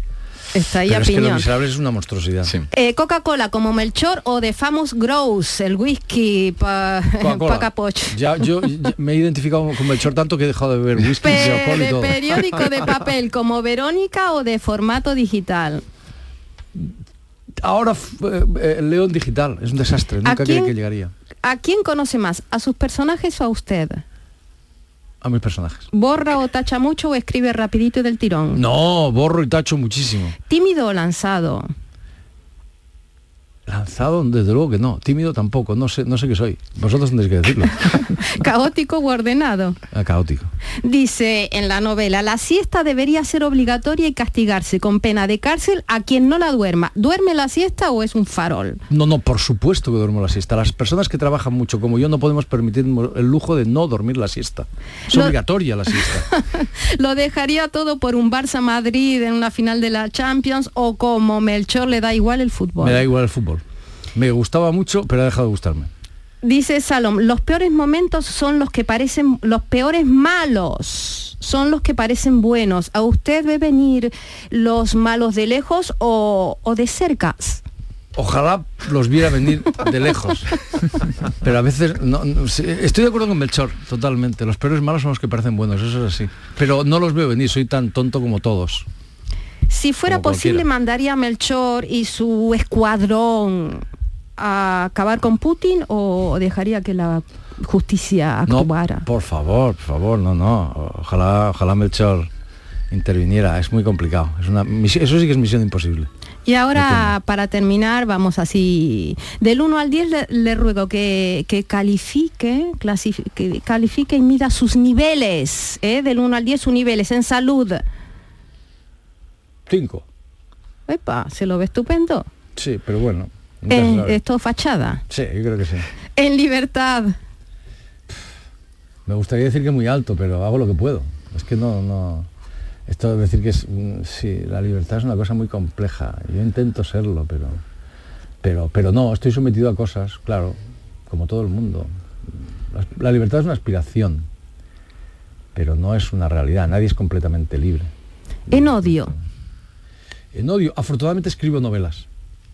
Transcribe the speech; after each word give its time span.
Está 0.54 0.80
ahí 0.80 0.90
pero 0.90 1.00
a 1.00 1.02
es 1.02 1.08
que 1.08 1.14
Los 1.16 1.22
piñón. 1.24 1.36
Miserables 1.36 1.70
es 1.72 1.78
una 1.78 1.92
monstruosidad. 1.92 2.44
Sí. 2.44 2.60
Eh, 2.74 2.94
Coca-Cola 2.96 3.50
como 3.50 3.74
Melchor 3.74 4.22
o 4.26 4.40
de 4.42 4.54
Famous 4.54 4.94
Grouse, 4.94 5.62
el 5.62 5.76
whisky 5.76 6.52
pa, 6.52 7.02
Coca-Cola. 7.22 7.54
pa 7.56 7.60
capoch. 7.60 7.96
Ya, 8.18 8.38
yo 8.38 8.62
ya 8.62 8.94
me 8.98 9.14
he 9.14 9.16
identificado 9.16 9.70
con 9.78 9.88
Melchor 9.88 10.14
tanto 10.14 10.38
que 10.38 10.44
he 10.44 10.48
dejado 10.48 10.74
de 10.74 10.78
beber 10.80 10.98
whisky, 10.98 11.24
Pe- 11.24 11.76
de 11.78 11.88
todo. 11.90 12.02
periódico 12.02 12.70
de 12.70 12.80
papel 12.86 13.32
como 13.32 13.62
Verónica 13.62 14.32
o 14.34 14.44
de 14.44 14.60
formato 14.60 15.16
digital. 15.16 15.82
Ahora 17.62 17.92
eh, 17.94 18.44
eh, 18.62 18.80
leo 18.82 19.06
en 19.06 19.12
digital, 19.12 19.58
es 19.62 19.72
un 19.72 19.78
desastre, 19.78 20.20
¿A 20.20 20.22
nunca 20.22 20.44
creí 20.44 20.64
que 20.64 20.74
llegaría 20.74 21.12
¿A 21.42 21.58
quién 21.58 21.84
conoce 21.84 22.18
más? 22.18 22.42
¿A 22.52 22.60
sus 22.60 22.76
personajes 22.76 23.40
o 23.42 23.44
a 23.46 23.50
usted? 23.50 23.90
A 25.24 25.30
mis 25.30 25.42
personajes. 25.42 25.88
¿Borra 25.92 26.38
o 26.38 26.48
tacha 26.48 26.80
mucho 26.80 27.10
o 27.10 27.16
escribe 27.16 27.54
rapidito 27.54 28.02
y 28.02 28.04
del 28.04 28.18
tirón? 28.18 28.60
No, 28.62 29.12
borro 29.12 29.42
y 29.42 29.48
tacho 29.48 29.78
muchísimo. 29.78 30.32
¿Tímido 30.48 30.88
o 30.88 30.94
lanzado? 30.94 31.66
Lanzado, 33.66 34.24
desde 34.26 34.52
luego 34.52 34.70
que 34.72 34.78
no. 34.78 35.00
Tímido 35.02 35.32
tampoco, 35.34 35.76
no 35.76 35.88
sé, 35.88 36.04
no 36.04 36.18
sé 36.18 36.28
qué 36.28 36.36
soy. 36.36 36.58
Vosotros 36.82 37.10
tendréis 37.12 37.30
que 37.32 37.38
decirlo. 37.38 37.66
¿Caótico 38.44 38.98
o 38.98 39.06
ordenado? 39.10 39.76
Ah, 39.94 40.04
Caótico. 40.04 40.46
Dice 40.84 41.50
en 41.54 41.68
la 41.70 41.80
novela, 41.80 42.22
la 42.22 42.38
siesta 42.38 42.84
debería 42.84 43.24
ser 43.24 43.44
obligatoria 43.44 44.08
y 44.08 44.14
castigarse 44.14 44.80
con 44.82 45.00
pena 45.00 45.28
de 45.28 45.40
cárcel 45.40 45.84
a 45.88 46.02
quien 46.02 46.28
no 46.28 46.38
la 46.40 46.52
duerma. 46.52 46.92
¿Duerme 46.96 47.34
la 47.34 47.48
siesta 47.48 47.92
o 47.92 48.04
es 48.04 48.16
un 48.16 48.26
farol? 48.26 48.78
No, 48.90 49.06
no, 49.06 49.20
por 49.20 49.40
supuesto 49.40 49.92
que 49.92 49.98
duermo 49.98 50.22
la 50.22 50.28
siesta. 50.30 50.56
Las 50.58 50.74
personas 50.74 51.08
que 51.08 51.18
trabajan 51.18 51.54
mucho 51.54 51.80
como 51.80 51.98
yo 52.00 52.10
no 52.10 52.18
podemos 52.20 52.46
permitirnos 52.46 53.12
el 53.16 53.28
lujo 53.28 53.56
de 53.56 53.66
no 53.66 53.88
dormir 53.88 54.18
la 54.18 54.28
siesta. 54.28 54.68
Es 55.08 55.16
Lo- 55.16 55.24
obligatoria 55.24 55.76
la 55.78 55.86
siesta. 55.86 56.44
¿Lo 57.00 57.16
dejaría 57.16 57.70
todo 57.70 57.98
por 57.98 58.16
un 58.16 58.30
Barça 58.30 58.60
Madrid 58.62 59.22
en 59.24 59.34
una 59.34 59.52
final 59.52 59.80
de 59.80 59.90
la 59.90 60.10
Champions 60.10 60.70
o 60.74 60.96
como 60.98 61.40
Melchor 61.40 61.88
le 61.88 62.02
da 62.02 62.14
igual 62.14 62.42
el 62.42 62.52
fútbol? 62.52 62.86
Me 62.86 62.92
da 62.92 63.02
igual 63.04 63.24
el 63.24 63.30
fútbol. 63.30 63.54
Me 64.16 64.32
gustaba 64.32 64.72
mucho, 64.72 65.04
pero 65.04 65.22
ha 65.22 65.26
dejado 65.26 65.48
de 65.48 65.52
gustarme. 65.52 65.86
Dice 66.42 66.82
Salom, 66.82 67.20
los 67.20 67.40
peores 67.42 67.72
momentos 67.72 68.26
son 68.26 68.60
los 68.60 68.70
que 68.70 68.84
parecen, 68.84 69.40
los 69.42 69.64
peores 69.64 70.06
malos 70.06 71.38
son 71.40 71.72
los 71.72 71.82
que 71.82 71.96
parecen 71.96 72.42
buenos. 72.42 72.90
¿A 72.94 73.02
usted 73.02 73.46
ve 73.46 73.58
venir 73.58 74.12
los 74.50 74.94
malos 74.96 75.36
de 75.36 75.48
lejos 75.48 75.94
o, 76.00 76.58
o 76.62 76.76
de 76.76 76.88
cerca? 76.88 77.36
Ojalá 78.16 78.64
los 78.92 79.08
viera 79.08 79.30
venir 79.30 79.64
de 79.92 80.00
lejos. 80.00 80.44
Pero 81.44 81.58
a 81.58 81.62
veces 81.62 82.00
no, 82.02 82.22
estoy 82.24 83.04
de 83.04 83.08
acuerdo 83.08 83.28
con 83.30 83.38
Melchor, 83.38 83.72
totalmente. 83.90 84.46
Los 84.46 84.58
peores 84.58 84.82
malos 84.82 85.02
son 85.02 85.10
los 85.10 85.20
que 85.20 85.28
parecen 85.30 85.56
buenos, 85.56 85.82
eso 85.82 86.06
es 86.06 86.14
así. 86.14 86.30
Pero 86.58 86.84
no 86.84 87.00
los 87.00 87.14
veo 87.14 87.30
venir, 87.30 87.50
soy 87.50 87.66
tan 87.66 87.92
tonto 87.92 88.20
como 88.22 88.40
todos. 88.40 88.86
Si 89.70 89.94
fuera 89.94 90.18
Como 90.18 90.24
posible, 90.34 90.58
cualquiera. 90.58 90.70
mandaría 90.70 91.14
a 91.14 91.16
Melchor 91.16 91.86
y 91.86 92.06
su 92.06 92.54
escuadrón 92.54 93.80
a 94.46 94.86
acabar 94.86 95.20
con 95.22 95.38
Putin 95.38 95.86
o 95.88 96.36
dejaría 96.40 96.82
que 96.82 96.94
la 96.94 97.22
justicia 97.66 98.44
No, 98.48 98.60
actuara. 98.60 99.00
por 99.06 99.22
favor, 99.22 99.74
por 99.76 99.84
favor, 99.86 100.20
no, 100.20 100.36
no. 100.36 100.92
Ojalá, 101.00 101.52
ojalá 101.52 101.76
Melchor 101.76 102.28
interviniera. 102.92 103.58
Es 103.60 103.72
muy 103.72 103.84
complicado. 103.84 104.30
Es 104.42 104.50
una 104.50 104.64
misión- 104.66 105.04
eso 105.04 105.18
sí 105.20 105.26
que 105.26 105.32
es 105.32 105.38
misión 105.38 105.62
imposible. 105.62 106.08
Y 106.46 106.56
ahora, 106.56 107.22
para 107.26 107.48
terminar, 107.48 108.06
vamos 108.06 108.38
así. 108.38 109.16
Del 109.40 109.62
1 109.62 109.78
al 109.80 109.90
10 109.90 110.10
le, 110.10 110.28
le 110.30 110.56
ruego 110.56 110.88
que, 110.90 111.46
que 111.48 111.64
califique, 111.64 112.70
que 113.34 113.62
califique 113.62 114.18
y 114.18 114.22
mida 114.22 114.50
sus 114.50 114.76
niveles. 114.76 115.80
¿eh? 115.82 116.02
Del 116.02 116.20
1 116.20 116.36
al 116.36 116.44
10 116.44 116.60
sus 116.60 116.74
niveles 116.74 117.12
en 117.12 117.24
salud. 117.24 117.72
Cinco. 119.70 120.04
Epa, 120.88 121.28
se 121.30 121.46
lo 121.46 121.58
ve 121.58 121.66
estupendo. 121.66 122.26
Sí, 122.58 122.78
pero 122.86 123.00
bueno. 123.00 123.30
En, 123.70 123.98
sabe. 123.98 124.16
esto 124.16 124.40
fachada. 124.40 125.04
Sí, 125.10 125.24
yo 125.24 125.42
creo 125.42 125.58
que 125.58 125.66
sí. 125.66 125.78
En 126.16 126.38
libertad. 126.38 127.06
Me 129.06 129.16
gustaría 129.16 129.46
decir 129.46 129.64
que 129.64 129.72
muy 129.72 129.88
alto, 129.88 130.16
pero 130.16 130.46
hago 130.46 130.58
lo 130.58 130.68
que 130.68 130.74
puedo. 130.74 131.02
Es 131.36 131.44
que 131.44 131.56
no, 131.56 131.82
no. 131.82 132.26
Esto 132.88 133.16
de 133.16 133.22
decir 133.22 133.42
que 133.42 133.50
es, 133.50 133.66
sí, 134.04 134.44
la 134.48 134.62
libertad 134.62 134.98
es 134.98 135.04
una 135.04 135.16
cosa 135.16 135.34
muy 135.34 135.48
compleja. 135.48 136.16
Yo 136.34 136.42
intento 136.42 136.84
serlo, 136.84 137.26
pero, 137.28 137.48
pero, 138.42 138.70
pero 138.72 138.92
no. 138.92 139.14
Estoy 139.14 139.32
sometido 139.32 139.70
a 139.70 139.76
cosas, 139.76 140.20
claro, 140.20 140.56
como 141.10 141.28
todo 141.28 141.42
el 141.42 141.48
mundo. 141.48 141.88
La, 142.74 142.86
la 143.00 143.12
libertad 143.12 143.40
es 143.40 143.46
una 143.46 143.54
aspiración, 143.54 144.24
pero 145.54 145.76
no 145.76 145.96
es 145.96 146.14
una 146.14 146.30
realidad. 146.30 146.68
Nadie 146.68 146.86
es 146.86 146.94
completamente 146.94 147.58
libre. 147.58 147.84
En 148.52 148.68
odio. 148.68 149.14
En 150.34 150.50
odio, 150.50 150.74
afortunadamente 150.76 151.30
escribo 151.30 151.60
novelas, 151.60 152.08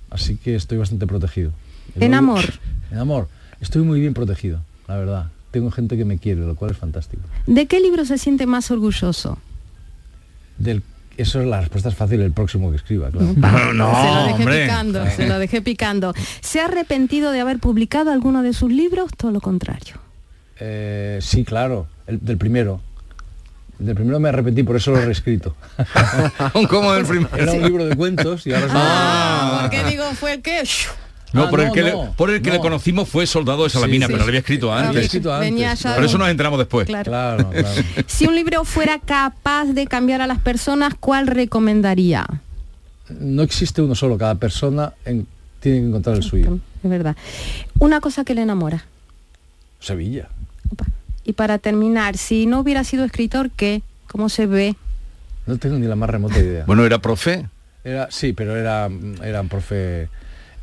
así 0.09 0.37
que 0.37 0.55
estoy 0.55 0.77
bastante 0.77 1.07
protegido. 1.07 1.51
En 1.99 2.13
amor. 2.13 2.43
En 2.91 2.97
amor, 2.97 3.27
estoy 3.61 3.83
muy 3.83 3.99
bien 3.99 4.15
protegido, 4.15 4.61
la 4.87 4.97
verdad. 4.97 5.27
Tengo 5.51 5.69
gente 5.69 5.95
que 5.95 6.05
me 6.05 6.17
quiere, 6.17 6.41
lo 6.41 6.55
cual 6.55 6.71
es 6.71 6.77
fantástico. 6.77 7.21
¿De 7.45 7.67
qué 7.67 7.79
libro 7.79 8.03
se 8.03 8.17
siente 8.17 8.47
más 8.47 8.71
orgulloso? 8.71 9.37
Del, 10.57 10.81
eso 11.19 11.39
es 11.39 11.47
la 11.47 11.59
respuesta 11.59 11.89
es 11.89 11.95
fácil, 11.95 12.21
el 12.21 12.31
próximo 12.31 12.71
que 12.71 12.77
escriba, 12.77 13.11
claro. 13.11 13.35
Pa, 13.39 13.73
no, 13.73 13.93
se 13.93 14.07
lo 14.07 14.23
dejé 14.23 14.33
hombre. 14.33 14.61
picando, 14.63 15.05
se 15.11 15.27
lo 15.27 15.37
dejé 15.37 15.61
picando. 15.61 16.13
¿Se 16.41 16.61
ha 16.61 16.65
arrepentido 16.65 17.31
de 17.31 17.41
haber 17.41 17.59
publicado 17.59 18.11
alguno 18.11 18.41
de 18.41 18.53
sus 18.53 18.71
libros? 18.71 19.11
Todo 19.15 19.31
lo 19.31 19.41
contrario. 19.41 19.95
Eh, 20.59 21.19
sí, 21.21 21.43
claro, 21.43 21.87
el, 22.07 22.25
del 22.25 22.37
primero. 22.37 22.81
Del 23.79 23.95
primero 23.95 24.19
me 24.19 24.27
arrepentí, 24.29 24.63
por 24.63 24.75
eso 24.75 24.91
lo 24.91 24.99
he 24.99 25.05
reescrito. 25.05 25.55
Como 26.69 26.93
el 26.93 27.05
primero. 27.05 27.29
Era 27.35 27.53
un 27.53 27.63
libro 27.63 27.85
de 27.85 27.95
cuentos 27.95 28.45
y 28.45 28.53
ahora 28.53 28.65
es 28.67 28.71
Ah, 28.75 29.59
¿por 29.61 29.69
qué 29.69 29.83
digo 29.89 30.03
fue 30.15 30.33
el 30.33 30.41
que? 30.41 30.63
No, 31.31 31.43
Ah, 31.43 31.49
por 31.49 31.61
el 31.61 31.67
no, 31.67 31.73
que, 31.73 31.83
le, 31.83 31.93
por 32.17 32.29
el 32.29 32.41
que 32.41 32.49
le 32.49 32.57
no. 32.57 32.61
conocimos 32.63 33.07
fue 33.07 33.25
Soldado 33.27 33.63
de 33.63 33.69
Salamina, 33.69 34.07
Sí, 34.07 34.11
pero 34.11 34.23
sí. 34.23 34.25
lo 34.25 34.29
había 34.29 34.39
escrito 34.39 34.73
Había 34.73 34.89
antes. 35.71 35.83
Por 35.95 36.03
eso 36.03 36.17
nos 36.17 36.27
enteramos 36.29 36.59
después. 36.59 36.87
Claro. 36.87 37.03
Claro, 37.09 37.49
claro. 37.51 37.67
Si 38.07 38.25
un 38.27 38.35
libro 38.35 38.63
fuera 38.65 38.99
capaz 38.99 39.65
de 39.65 39.87
cambiar 39.87 40.21
a 40.21 40.27
las 40.27 40.39
personas, 40.39 40.95
¿cuál 40.99 41.27
recomendaría? 41.27 42.25
No 43.19 43.43
existe 43.43 43.81
uno 43.81 43.95
solo, 43.95 44.17
cada 44.17 44.35
persona 44.35 44.93
en- 45.05 45.25
tiene 45.61 45.79
que 45.81 45.85
encontrar 45.87 46.15
el 46.17 46.23
suyo. 46.23 46.57
Es 46.83 46.89
verdad. 46.89 47.15
Una 47.79 48.01
cosa 48.01 48.23
que 48.25 48.33
le 48.35 48.41
enamora. 48.41 48.83
Sevilla. 49.79 50.27
Opa. 50.71 50.85
Y 51.29 51.33
para 51.33 51.59
terminar, 51.59 52.17
si 52.17 52.47
no 52.47 52.59
hubiera 52.59 52.83
sido 52.83 53.05
escritor, 53.05 53.51
¿qué? 53.51 53.83
¿Cómo 54.07 54.29
se 54.29 54.47
ve? 54.47 54.75
No 55.45 55.59
tengo 55.59 55.77
ni 55.77 55.85
la 55.85 55.95
más 55.95 56.09
remota 56.09 56.39
idea. 56.39 56.63
Bueno, 56.65 56.83
era 56.87 56.97
profe. 56.97 57.47
Era, 57.83 58.07
sí, 58.09 58.33
pero 58.33 58.57
era, 58.57 58.89
era 59.23 59.41
un 59.41 59.47
profe. 59.47 60.09